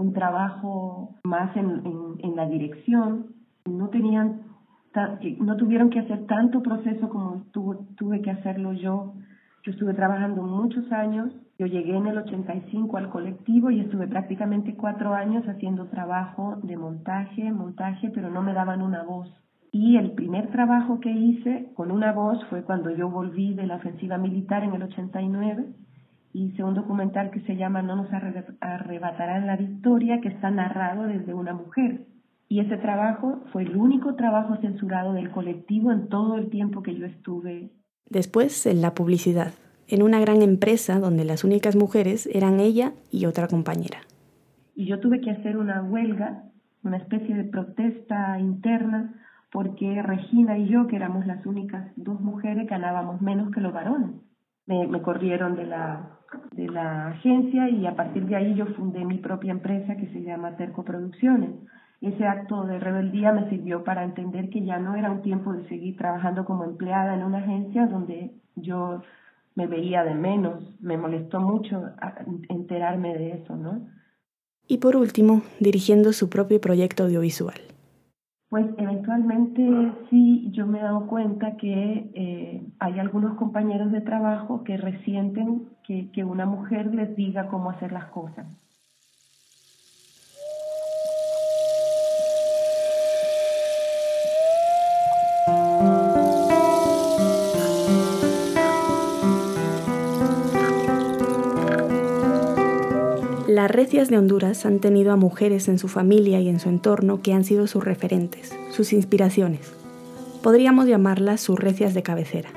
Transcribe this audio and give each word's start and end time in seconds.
un 0.00 0.12
trabajo 0.12 1.16
más 1.24 1.54
en, 1.56 1.82
en, 2.22 2.36
la 2.36 2.46
dirección, 2.46 3.34
no 3.66 3.88
tenían 3.88 4.42
no 5.38 5.56
tuvieron 5.56 5.90
que 5.90 6.00
hacer 6.00 6.26
tanto 6.26 6.62
proceso 6.62 7.08
como 7.08 7.44
tuve 7.52 8.22
que 8.22 8.30
hacerlo 8.30 8.72
yo. 8.72 9.14
Yo 9.62 9.72
estuve 9.72 9.94
trabajando 9.94 10.42
muchos 10.42 10.90
años, 10.90 11.32
yo 11.58 11.66
llegué 11.66 11.96
en 11.96 12.06
el 12.06 12.18
85 12.18 12.96
al 12.96 13.10
colectivo 13.10 13.70
y 13.70 13.80
estuve 13.80 14.08
prácticamente 14.08 14.74
cuatro 14.74 15.14
años 15.14 15.46
haciendo 15.46 15.86
trabajo 15.86 16.58
de 16.62 16.76
montaje, 16.76 17.52
montaje, 17.52 18.10
pero 18.12 18.30
no 18.30 18.42
me 18.42 18.54
daban 18.54 18.82
una 18.82 19.04
voz. 19.04 19.28
Y 19.70 19.96
el 19.96 20.12
primer 20.12 20.50
trabajo 20.50 20.98
que 20.98 21.10
hice 21.12 21.70
con 21.74 21.92
una 21.92 22.12
voz 22.12 22.42
fue 22.46 22.64
cuando 22.64 22.90
yo 22.90 23.08
volví 23.10 23.54
de 23.54 23.66
la 23.66 23.76
ofensiva 23.76 24.18
militar 24.18 24.64
en 24.64 24.74
el 24.74 24.82
89. 24.82 25.66
Hice 26.32 26.62
un 26.62 26.74
documental 26.74 27.30
que 27.30 27.40
se 27.40 27.56
llama 27.56 27.82
No 27.82 27.96
nos 27.96 28.08
arrebatarán 28.12 29.46
la 29.46 29.56
victoria, 29.56 30.20
que 30.20 30.28
está 30.28 30.50
narrado 30.50 31.04
desde 31.04 31.34
una 31.34 31.54
mujer. 31.54 32.06
Y 32.48 32.60
ese 32.60 32.76
trabajo 32.76 33.40
fue 33.52 33.62
el 33.62 33.76
único 33.76 34.14
trabajo 34.14 34.56
censurado 34.60 35.12
del 35.12 35.30
colectivo 35.30 35.90
en 35.92 36.08
todo 36.08 36.36
el 36.36 36.50
tiempo 36.50 36.82
que 36.82 36.94
yo 36.94 37.06
estuve. 37.06 37.70
Después, 38.08 38.66
en 38.66 38.80
la 38.80 38.94
publicidad, 38.94 39.52
en 39.88 40.02
una 40.02 40.20
gran 40.20 40.42
empresa 40.42 41.00
donde 41.00 41.24
las 41.24 41.42
únicas 41.42 41.74
mujeres 41.74 42.28
eran 42.32 42.60
ella 42.60 42.92
y 43.10 43.26
otra 43.26 43.48
compañera. 43.48 43.98
Y 44.76 44.86
yo 44.86 45.00
tuve 45.00 45.20
que 45.20 45.30
hacer 45.30 45.56
una 45.56 45.82
huelga, 45.82 46.44
una 46.84 46.96
especie 46.96 47.34
de 47.34 47.44
protesta 47.44 48.38
interna, 48.38 49.14
porque 49.50 50.00
Regina 50.00 50.58
y 50.58 50.68
yo, 50.68 50.86
que 50.86 50.96
éramos 50.96 51.26
las 51.26 51.44
únicas 51.44 51.90
dos 51.96 52.20
mujeres, 52.20 52.68
ganábamos 52.68 53.20
menos 53.20 53.50
que 53.50 53.60
los 53.60 53.72
varones. 53.72 54.12
Me, 54.70 55.02
corrieron 55.02 55.56
de 55.56 55.66
la, 55.66 56.18
de 56.52 56.68
la 56.68 57.08
agencia 57.08 57.68
y 57.68 57.86
a 57.86 57.94
partir 57.96 58.24
de 58.26 58.36
ahí 58.36 58.54
yo 58.54 58.66
fundé 58.66 59.04
mi 59.04 59.18
propia 59.18 59.50
empresa 59.52 59.96
que 59.96 60.06
se 60.12 60.22
llama 60.22 60.56
Terco 60.56 60.84
Producciones 60.84 61.50
ese 62.00 62.26
acto 62.26 62.64
de 62.64 62.78
rebeldía 62.78 63.32
me 63.32 63.48
sirvió 63.50 63.84
para 63.84 64.04
entender 64.04 64.48
que 64.48 64.64
ya 64.64 64.78
no 64.78 64.94
era 64.96 65.10
un 65.10 65.20
tiempo 65.22 65.52
de 65.52 65.68
seguir 65.68 65.96
trabajando 65.98 66.46
como 66.46 66.64
empleada 66.64 67.14
en 67.14 67.22
una 67.22 67.38
agencia 67.38 67.86
donde 67.86 68.32
yo 68.56 69.02
me 69.54 69.66
veía 69.66 70.02
de 70.02 70.14
menos. 70.14 70.64
Me 70.80 70.96
molestó 70.96 71.40
mucho 71.40 71.82
enterarme 72.48 73.18
de 73.18 73.32
eso, 73.32 73.54
¿no? 73.54 73.86
Y 74.66 74.78
por 74.78 74.96
último, 74.96 75.42
dirigiendo 75.58 76.12
su 76.12 76.30
propio 76.30 76.60
proyecto 76.60 77.04
audiovisual. 77.04 77.60
Pues 78.50 78.66
eventualmente 78.78 79.62
sí, 80.10 80.50
yo 80.50 80.66
me 80.66 80.80
he 80.80 80.82
dado 80.82 81.06
cuenta 81.06 81.56
que 81.56 82.10
eh, 82.14 82.60
hay 82.80 82.98
algunos 82.98 83.36
compañeros 83.36 83.92
de 83.92 84.00
trabajo 84.00 84.64
que 84.64 84.76
resienten 84.76 85.68
que, 85.84 86.10
que 86.10 86.24
una 86.24 86.46
mujer 86.46 86.92
les 86.92 87.14
diga 87.14 87.46
cómo 87.46 87.70
hacer 87.70 87.92
las 87.92 88.06
cosas. 88.06 88.46
Las 103.60 103.70
recias 103.70 104.08
de 104.08 104.16
Honduras 104.16 104.64
han 104.64 104.78
tenido 104.78 105.12
a 105.12 105.16
mujeres 105.16 105.68
en 105.68 105.78
su 105.78 105.86
familia 105.86 106.40
y 106.40 106.48
en 106.48 106.60
su 106.60 106.70
entorno 106.70 107.20
que 107.20 107.34
han 107.34 107.44
sido 107.44 107.66
sus 107.66 107.84
referentes, 107.84 108.56
sus 108.70 108.94
inspiraciones. 108.94 109.74
Podríamos 110.42 110.86
llamarlas 110.86 111.42
sus 111.42 111.58
recias 111.58 111.92
de 111.92 112.02
cabecera. 112.02 112.48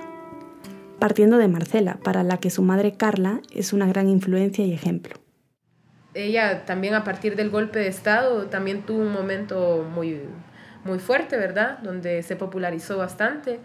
Partiendo 1.00 1.38
de 1.40 1.50
Marcela, 1.50 1.98
para 2.06 2.24
la 2.24 2.38
que 2.38 2.50
su 2.50 2.62
madre 2.62 2.94
Carla 2.94 3.42
es 3.54 3.74
una 3.74 3.86
gran 3.86 4.08
influencia 4.08 4.64
y 4.64 4.72
ejemplo. 4.72 5.16
Ella 6.14 6.64
también 6.64 6.94
a 6.94 7.04
partir 7.04 7.36
del 7.36 7.50
golpe 7.50 7.80
de 7.80 7.90
Estado 7.90 8.46
también 8.46 8.84
tuvo 8.84 9.02
un 9.02 9.12
momento 9.12 9.86
muy, 9.94 10.22
muy 10.86 11.00
fuerte, 11.00 11.36
¿verdad? 11.36 11.80
Donde 11.80 12.24
se 12.24 12.38
popularizó 12.38 12.98
bastante. 12.98 13.60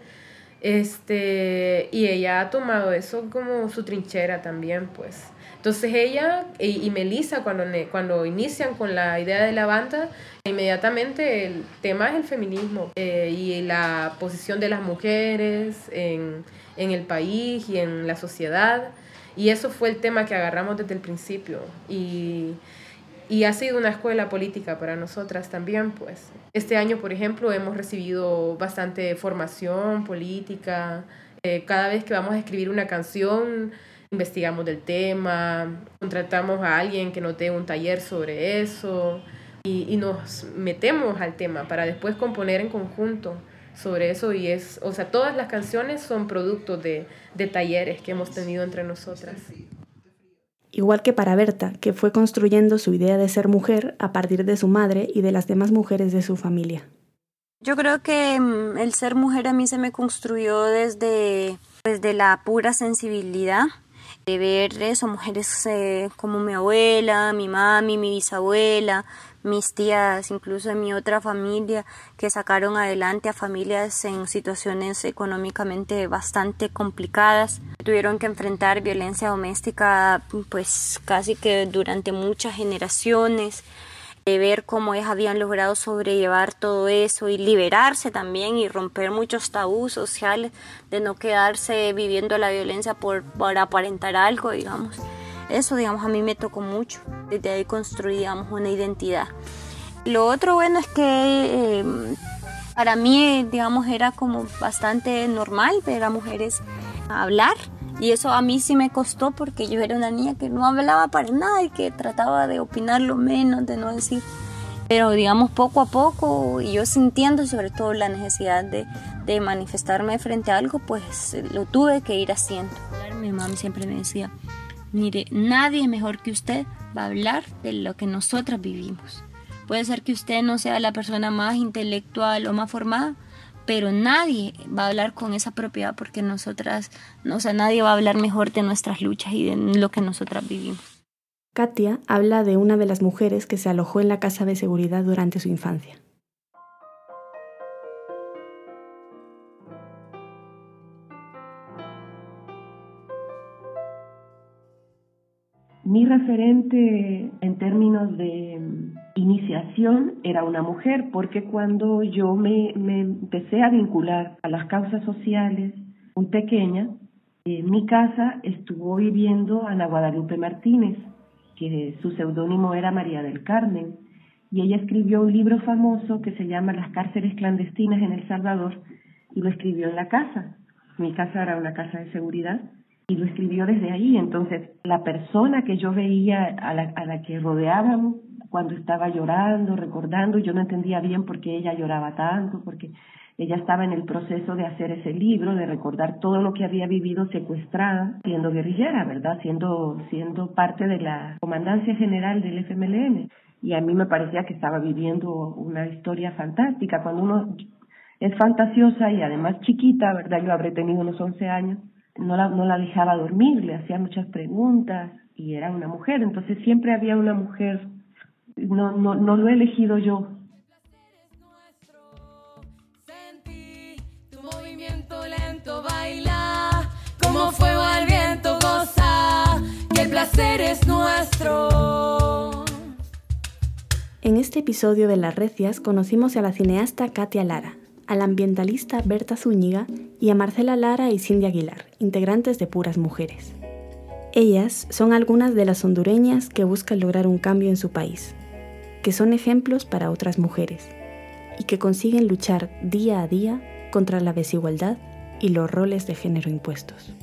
Este, 0.59 1.87
y 1.93 2.07
ella 2.07 2.41
ha 2.41 2.49
tomado 2.49 2.91
eso 2.91 3.29
como 3.29 3.69
su 3.69 3.85
trinchera 3.85 4.41
también, 4.41 4.87
pues. 4.87 5.23
Entonces 5.59 5.93
ella 5.93 6.45
y, 6.57 6.89
Melissa, 6.89 7.43
cuando, 7.43 7.65
cuando 7.91 8.25
inician 8.25 8.75
con 8.75 8.95
la 8.95 9.19
idea 9.19 9.43
de 9.43 9.51
la 9.51 9.65
banda, 9.65 10.07
inmediatamente 10.45 11.47
el 11.47 11.65
tema 11.81 12.07
es 12.09 12.15
el 12.15 12.23
feminismo 12.23 12.93
eh, 12.95 13.35
y 13.37 13.61
la 13.63 14.13
posición 14.21 14.61
de 14.61 14.69
las 14.69 14.81
mujeres 14.81 15.75
en, 15.91 16.45
en 16.77 16.91
el 16.91 17.01
país 17.01 17.67
y 17.67 17.77
en 17.77 18.07
la 18.07 18.15
sociedad. 18.15 18.91
Y 19.35 19.49
eso 19.49 19.69
fue 19.69 19.89
el 19.89 19.97
tema 19.97 20.25
que 20.25 20.33
agarramos 20.33 20.77
desde 20.77 20.93
el 20.93 21.01
principio. 21.01 21.59
Y, 21.89 22.53
y 23.27 23.43
ha 23.43 23.51
sido 23.51 23.77
una 23.77 23.89
escuela 23.89 24.29
política 24.29 24.79
para 24.79 24.95
nosotras 24.95 25.49
también, 25.49 25.91
pues. 25.91 26.29
Este 26.53 26.77
año, 26.77 26.99
por 26.99 27.11
ejemplo, 27.11 27.51
hemos 27.51 27.75
recibido 27.75 28.55
bastante 28.55 29.13
formación 29.15 30.05
política. 30.05 31.03
Eh, 31.43 31.65
cada 31.65 31.89
vez 31.89 32.05
que 32.05 32.13
vamos 32.13 32.33
a 32.33 32.39
escribir 32.39 32.69
una 32.69 32.87
canción, 32.87 33.73
investigamos 34.11 34.65
del 34.65 34.81
tema, 34.81 35.83
contratamos 35.99 36.61
a 36.61 36.79
alguien 36.79 37.11
que 37.11 37.21
nos 37.21 37.37
dé 37.37 37.51
un 37.51 37.65
taller 37.65 38.01
sobre 38.01 38.61
eso 38.61 39.21
y, 39.63 39.85
y, 39.87 39.97
nos 39.97 40.45
metemos 40.55 41.21
al 41.21 41.35
tema 41.35 41.67
para 41.67 41.85
después 41.85 42.15
componer 42.15 42.61
en 42.61 42.69
conjunto 42.69 43.35
sobre 43.75 44.09
eso 44.09 44.33
y 44.33 44.47
es, 44.47 44.79
o 44.83 44.91
sea, 44.91 45.11
todas 45.11 45.35
las 45.35 45.47
canciones 45.47 46.01
son 46.01 46.27
productos 46.27 46.81
de, 46.81 47.07
de 47.35 47.47
talleres 47.47 48.01
que 48.01 48.11
hemos 48.11 48.31
tenido 48.31 48.63
entre 48.63 48.83
nosotras. 48.83 49.37
Igual 50.71 51.01
que 51.01 51.13
para 51.13 51.35
Berta, 51.35 51.73
que 51.79 51.93
fue 51.93 52.11
construyendo 52.11 52.77
su 52.77 52.93
idea 52.93 53.17
de 53.17 53.29
ser 53.29 53.47
mujer 53.47 53.95
a 53.99 54.11
partir 54.11 54.45
de 54.45 54.57
su 54.57 54.67
madre 54.67 55.07
y 55.13 55.21
de 55.21 55.31
las 55.31 55.47
demás 55.47 55.71
mujeres 55.71 56.11
de 56.13 56.21
su 56.21 56.35
familia. 56.35 56.87
Yo 57.61 57.75
creo 57.75 58.01
que 58.01 58.39
mm, 58.39 58.77
el 58.77 58.93
ser 58.93 59.15
mujer 59.15 59.47
a 59.47 59.53
mí 59.53 59.67
se 59.67 59.77
me 59.77 59.91
construyó 59.91 60.63
desde, 60.63 61.57
desde 61.83 62.13
la 62.13 62.41
pura 62.45 62.73
sensibilidad 62.73 63.65
de 64.29 64.37
ver 64.37 64.81
eso, 64.81 65.07
mujeres 65.07 65.65
eh, 65.65 66.09
como 66.15 66.39
mi 66.39 66.53
abuela, 66.53 67.33
mi 67.33 67.47
mami, 67.47 67.97
mi 67.97 68.11
bisabuela, 68.11 69.05
mis 69.43 69.73
tías, 69.73 70.29
incluso 70.31 70.69
en 70.69 70.81
mi 70.81 70.93
otra 70.93 71.21
familia, 71.21 71.85
que 72.17 72.29
sacaron 72.29 72.77
adelante 72.77 73.29
a 73.29 73.33
familias 73.33 74.05
en 74.05 74.27
situaciones 74.27 75.03
económicamente 75.05 76.07
bastante 76.07 76.69
complicadas. 76.69 77.61
Tuvieron 77.83 78.19
que 78.19 78.27
enfrentar 78.27 78.81
violencia 78.81 79.29
doméstica 79.29 80.23
pues 80.49 80.99
casi 81.05 81.35
que 81.35 81.65
durante 81.65 82.11
muchas 82.11 82.55
generaciones 82.55 83.63
de 84.29 84.37
ver 84.37 84.63
cómo 84.63 84.93
ellas 84.93 85.09
habían 85.09 85.39
logrado 85.39 85.75
sobrellevar 85.75 86.53
todo 86.53 86.87
eso 86.87 87.29
y 87.29 87.37
liberarse 87.37 88.11
también 88.11 88.57
y 88.57 88.67
romper 88.67 89.11
muchos 89.11 89.51
tabús 89.51 89.93
sociales 89.93 90.51
de 90.89 90.99
no 90.99 91.15
quedarse 91.15 91.93
viviendo 91.93 92.37
la 92.37 92.51
violencia 92.51 92.93
por, 92.93 93.23
aparentar 93.57 94.15
algo, 94.15 94.51
digamos. 94.51 94.97
Eso, 95.49 95.75
digamos, 95.75 96.05
a 96.05 96.09
mí 96.09 96.21
me 96.21 96.35
tocó 96.35 96.61
mucho. 96.61 96.99
Desde 97.29 97.49
ahí 97.49 97.65
construíamos 97.65 98.51
una 98.51 98.69
identidad. 98.69 99.27
Lo 100.05 100.27
otro 100.27 100.53
bueno 100.53 100.79
es 100.79 100.87
que 100.87 101.01
eh, 101.03 101.83
para 102.75 102.95
mí, 102.95 103.47
digamos, 103.51 103.87
era 103.87 104.11
como 104.11 104.45
bastante 104.59 105.27
normal 105.27 105.75
ver 105.85 106.03
a 106.03 106.09
mujeres 106.09 106.61
hablar 107.09 107.55
y 107.99 108.11
eso 108.11 108.29
a 108.29 108.41
mí 108.41 108.59
sí 108.59 108.75
me 108.75 108.89
costó 108.89 109.31
porque 109.31 109.67
yo 109.67 109.81
era 109.81 109.95
una 109.95 110.11
niña 110.11 110.35
que 110.35 110.49
no 110.49 110.65
hablaba 110.65 111.09
para 111.09 111.31
nada 111.31 111.63
y 111.63 111.69
que 111.69 111.91
trataba 111.91 112.47
de 112.47 112.59
opinar 112.59 113.01
lo 113.01 113.15
menos, 113.15 113.65
de 113.65 113.77
no 113.77 113.93
decir. 113.93 114.21
Pero 114.87 115.11
digamos 115.11 115.51
poco 115.51 115.81
a 115.81 115.85
poco 115.85 116.61
y 116.61 116.71
yo 116.73 116.85
sintiendo 116.85 117.45
sobre 117.45 117.69
todo 117.69 117.93
la 117.93 118.09
necesidad 118.09 118.63
de, 118.63 118.87
de 119.25 119.39
manifestarme 119.39 120.17
frente 120.17 120.51
a 120.51 120.57
algo, 120.57 120.79
pues 120.79 121.35
lo 121.51 121.65
tuve 121.65 122.01
que 122.01 122.15
ir 122.15 122.31
haciendo. 122.31 122.73
Mi 123.19 123.31
mamá 123.31 123.55
siempre 123.55 123.85
me 123.85 123.95
decía, 123.95 124.31
mire, 124.91 125.25
nadie 125.29 125.87
mejor 125.87 126.19
que 126.19 126.31
usted 126.31 126.65
va 126.97 127.03
a 127.03 127.07
hablar 127.07 127.43
de 127.63 127.73
lo 127.73 127.95
que 127.95 128.07
nosotras 128.07 128.59
vivimos. 128.61 129.23
Puede 129.67 129.85
ser 129.85 130.01
que 130.01 130.13
usted 130.13 130.41
no 130.41 130.57
sea 130.57 130.79
la 130.79 130.93
persona 130.93 131.29
más 131.29 131.55
intelectual 131.55 132.47
o 132.47 132.53
más 132.53 132.71
formada, 132.71 133.13
pero 133.69 133.91
nadie 133.91 134.55
va 134.75 134.85
a 134.85 134.87
hablar 134.87 135.13
con 135.13 135.35
esa 135.35 135.51
propiedad 135.51 135.93
porque 135.95 136.23
nosotras, 136.23 136.89
o 137.31 137.39
sea, 137.39 137.53
nadie 137.53 137.83
va 137.83 137.91
a 137.91 137.93
hablar 137.93 138.17
mejor 138.17 138.51
de 138.51 138.63
nuestras 138.63 138.99
luchas 138.99 139.33
y 139.33 139.45
de 139.45 139.55
lo 139.55 139.91
que 139.91 140.01
nosotras 140.01 140.47
vivimos. 140.47 140.79
Katia 141.53 141.99
habla 142.07 142.43
de 142.43 142.57
una 142.57 142.77
de 142.77 142.87
las 142.87 143.03
mujeres 143.03 143.45
que 143.45 143.57
se 143.57 143.69
alojó 143.69 144.01
en 144.01 144.07
la 144.07 144.19
casa 144.19 144.43
de 144.43 144.55
seguridad 144.55 145.03
durante 145.03 145.39
su 145.39 145.49
infancia. 145.49 145.99
Mi 155.89 156.05
referente 156.05 157.31
en 157.41 157.57
términos 157.57 158.15
de 158.15 158.61
iniciación 159.15 160.19
era 160.23 160.43
una 160.43 160.61
mujer, 160.61 161.05
porque 161.11 161.45
cuando 161.45 162.03
yo 162.03 162.35
me, 162.35 162.69
empecé 162.69 163.63
a 163.63 163.71
vincular 163.71 164.37
a 164.43 164.49
las 164.49 164.67
causas 164.67 165.03
sociales 165.03 165.73
muy 166.15 166.27
pequeña, 166.27 166.89
En 167.43 167.71
mi 167.71 167.87
casa 167.87 168.39
estuvo 168.43 168.97
viviendo 168.97 169.67
Ana 169.67 169.87
Guadalupe 169.87 170.37
Martínez, 170.37 170.95
que 171.55 171.97
su 172.03 172.11
seudónimo 172.11 172.75
era 172.75 172.91
María 172.91 173.23
del 173.23 173.43
Carmen, 173.43 173.95
y 174.51 174.61
ella 174.61 174.75
escribió 174.75 175.21
un 175.21 175.33
libro 175.33 175.59
famoso 175.61 176.21
que 176.21 176.33
se 176.33 176.45
llama 176.45 176.71
Las 176.73 176.91
cárceles 176.91 177.33
clandestinas 177.33 177.99
en 178.03 178.11
El 178.11 178.27
Salvador, 178.27 178.79
y 179.33 179.41
lo 179.41 179.49
escribió 179.49 179.89
en 179.89 179.95
la 179.95 180.07
casa. 180.07 180.55
Mi 180.99 181.13
casa 181.13 181.41
era 181.41 181.57
una 181.57 181.73
casa 181.73 181.97
de 181.97 182.11
seguridad, 182.11 182.61
y 183.09 183.15
lo 183.15 183.25
escribió 183.25 183.65
desde 183.65 183.91
ahí. 183.91 184.17
Entonces, 184.17 184.69
la 184.83 185.03
persona 185.03 185.63
que 185.63 185.77
yo 185.77 185.91
veía, 185.91 186.55
a 186.61 186.73
la, 186.73 186.93
a 186.95 187.05
la 187.05 187.21
que 187.21 187.39
rodeaban 187.39 188.15
cuando 188.49 188.75
estaba 188.75 189.09
llorando, 189.09 189.75
recordando, 189.75 190.39
yo 190.39 190.53
no 190.53 190.61
entendía 190.61 191.01
bien 191.01 191.25
por 191.25 191.39
qué 191.39 191.57
ella 191.57 191.73
lloraba 191.73 192.15
tanto, 192.15 192.61
porque 192.63 192.91
ella 193.37 193.55
estaba 193.55 193.85
en 193.85 193.93
el 193.93 194.03
proceso 194.03 194.55
de 194.55 194.65
hacer 194.65 194.91
ese 194.91 195.13
libro, 195.13 195.55
de 195.55 195.65
recordar 195.65 196.19
todo 196.19 196.41
lo 196.41 196.53
que 196.53 196.65
había 196.65 196.87
vivido 196.87 197.25
secuestrada, 197.27 198.19
siendo 198.23 198.51
guerrillera, 198.51 199.05
¿verdad? 199.05 199.39
Siendo, 199.41 199.97
siendo 200.09 200.53
parte 200.53 200.87
de 200.87 200.99
la 200.99 201.37
comandancia 201.39 201.95
general 201.95 202.41
del 202.41 202.59
FMLN. 202.65 203.29
Y 203.61 203.73
a 203.73 203.81
mí 203.81 203.93
me 203.93 204.07
parecía 204.07 204.43
que 204.45 204.53
estaba 204.53 204.79
viviendo 204.79 205.31
una 205.55 205.87
historia 205.87 206.31
fantástica. 206.33 207.01
Cuando 207.01 207.23
uno 207.23 207.55
es 208.19 208.35
fantasiosa 208.37 209.11
y 209.11 209.21
además 209.21 209.59
chiquita, 209.61 210.13
¿verdad? 210.13 210.43
Yo 210.43 210.51
habré 210.51 210.71
tenido 210.71 210.99
unos 210.99 211.19
11 211.19 211.47
años, 211.47 211.79
no 212.19 212.37
la, 212.37 212.49
no 212.49 212.65
la 212.65 212.77
dejaba 212.77 213.15
dormir, 213.15 213.63
le 213.63 213.75
hacía 213.75 213.97
muchas 213.97 214.25
preguntas 214.27 215.11
y 215.35 215.55
era 215.55 215.71
una 215.71 215.87
mujer. 215.87 216.21
Entonces 216.21 216.57
siempre 216.63 216.93
había 216.93 217.17
una 217.17 217.33
mujer. 217.33 217.87
No, 218.55 218.91
no, 218.91 219.15
no 219.15 219.37
lo 219.37 219.47
he 219.47 219.53
elegido 219.53 219.97
yo, 219.97 220.27
baila, 225.81 226.89
como 227.21 227.51
fuego 227.51 227.81
al 227.81 228.05
viento 228.05 228.55
goza, 228.55 229.61
que 229.93 230.01
el 230.01 230.09
placer 230.09 230.61
es 230.61 230.87
nuestro. 230.87 232.65
En 234.21 234.37
este 234.37 234.59
episodio 234.59 235.07
de 235.07 235.17
Las 235.17 235.35
Recias 235.35 235.79
conocimos 235.79 236.35
a 236.37 236.41
la 236.41 236.51
cineasta 236.51 237.09
Katia 237.09 237.43
Lara, 237.43 237.75
al 238.09 238.23
ambientalista 238.23 239.03
Berta 239.05 239.37
Zúñiga 239.37 239.85
y 240.19 240.31
a 240.31 240.35
Marcela 240.35 240.75
Lara 240.75 241.11
y 241.11 241.19
Cindy 241.19 241.45
Aguilar, 241.45 241.85
integrantes 241.99 242.57
de 242.57 242.65
Puras 242.65 242.97
Mujeres. 242.97 243.53
Ellas 244.33 244.87
son 244.89 245.13
algunas 245.13 245.53
de 245.53 245.63
las 245.63 245.85
hondureñas 245.85 246.49
que 246.49 246.63
buscan 246.63 246.99
lograr 246.99 247.27
un 247.27 247.37
cambio 247.37 247.69
en 247.69 247.77
su 247.77 247.91
país, 247.91 248.33
que 249.03 249.11
son 249.11 249.31
ejemplos 249.31 249.85
para 249.85 250.09
otras 250.09 250.39
mujeres 250.39 250.89
y 251.59 251.65
que 251.65 251.77
consiguen 251.77 252.27
luchar 252.27 252.71
día 252.81 253.21
a 253.21 253.27
día 253.27 253.61
contra 253.91 254.19
la 254.19 254.33
desigualdad 254.33 254.97
y 255.39 255.49
los 255.49 255.69
roles 255.69 256.07
de 256.07 256.15
género 256.15 256.49
impuestos. 256.49 257.13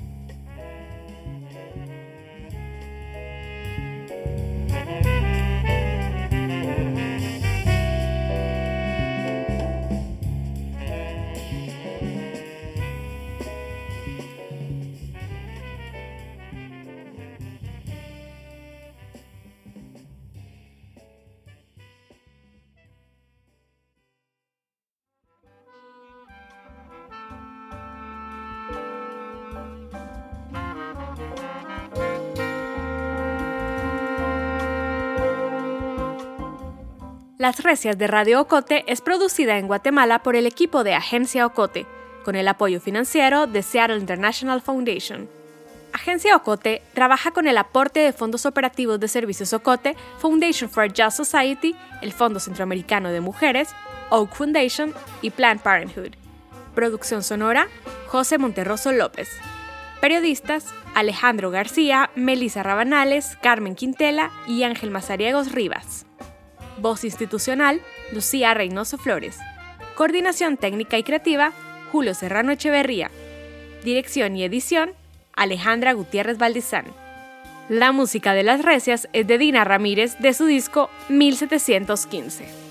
Las 37.39 37.63
Recias 37.63 37.99
de 37.99 38.07
Radio 38.07 38.41
Ocote 38.41 38.83
es 38.87 39.03
producida 39.03 39.59
en 39.59 39.67
Guatemala 39.67 40.23
por 40.23 40.37
el 40.37 40.47
equipo 40.47 40.85
de 40.85 40.95
Agencia 40.95 41.45
Ocote, 41.45 41.85
con 42.25 42.35
el 42.35 42.49
apoyo 42.49 42.81
financiero 42.81 43.47
de 43.47 43.63
Seattle 43.63 43.99
International 43.99 44.63
Foundation. 44.63 45.29
Agencia 45.93 46.35
Ocote 46.35 46.81
trabaja 46.95 47.33
con 47.33 47.47
el 47.47 47.59
aporte 47.59 48.01
de 48.01 48.15
fondos 48.15 48.47
operativos 48.47 48.99
de 49.01 49.09
Servicios 49.09 49.53
Ocote, 49.53 49.97
Foundation 50.17 50.71
for 50.71 50.85
a 50.85 50.89
Just 50.89 51.19
Society, 51.19 51.77
el 52.01 52.13
Fondo 52.13 52.41
Centroamericano 52.41 53.11
de 53.11 53.21
Mujeres, 53.21 53.69
Oak 54.09 54.35
Foundation 54.35 54.95
y 55.21 55.29
Planned 55.29 55.61
Parenthood. 55.61 56.13
Producción 56.75 57.23
sonora, 57.23 57.69
José 58.07 58.39
Monterroso 58.39 58.93
López. 58.93 59.29
Periodistas, 60.01 60.73
Alejandro 60.95 61.51
García, 61.51 62.09
Melissa 62.15 62.63
Rabanales, 62.63 63.37
Carmen 63.43 63.75
Quintela 63.75 64.31
y 64.47 64.63
Ángel 64.63 64.91
Mazariegos 64.91 65.53
Rivas. 65.53 66.06
Voz 66.79 67.05
institucional, 67.05 67.81
Lucía 68.13 68.55
Reynoso 68.55 68.99
Flores. 68.99 69.39
Coordinación 69.95 70.57
técnica 70.57 70.99
y 70.99 71.03
creativa, 71.03 71.53
Julio 71.91 72.15
Serrano 72.15 72.53
Echeverría. 72.53 73.11
Dirección 73.85 74.37
y 74.37 74.45
edición, 74.45 74.93
Alejandra 75.35 75.93
Gutiérrez 75.95 76.39
Valdizán. 76.39 76.85
La 77.69 77.93
música 77.93 78.35
de 78.35 78.43
las 78.43 78.63
recias 78.63 79.09
es 79.13 79.27
de 79.27 79.39
Dina 79.39 79.65
Ramírez 79.65 80.19
de 80.19 80.35
su 80.35 80.47
disco 80.47 80.91
1715. 81.09 82.66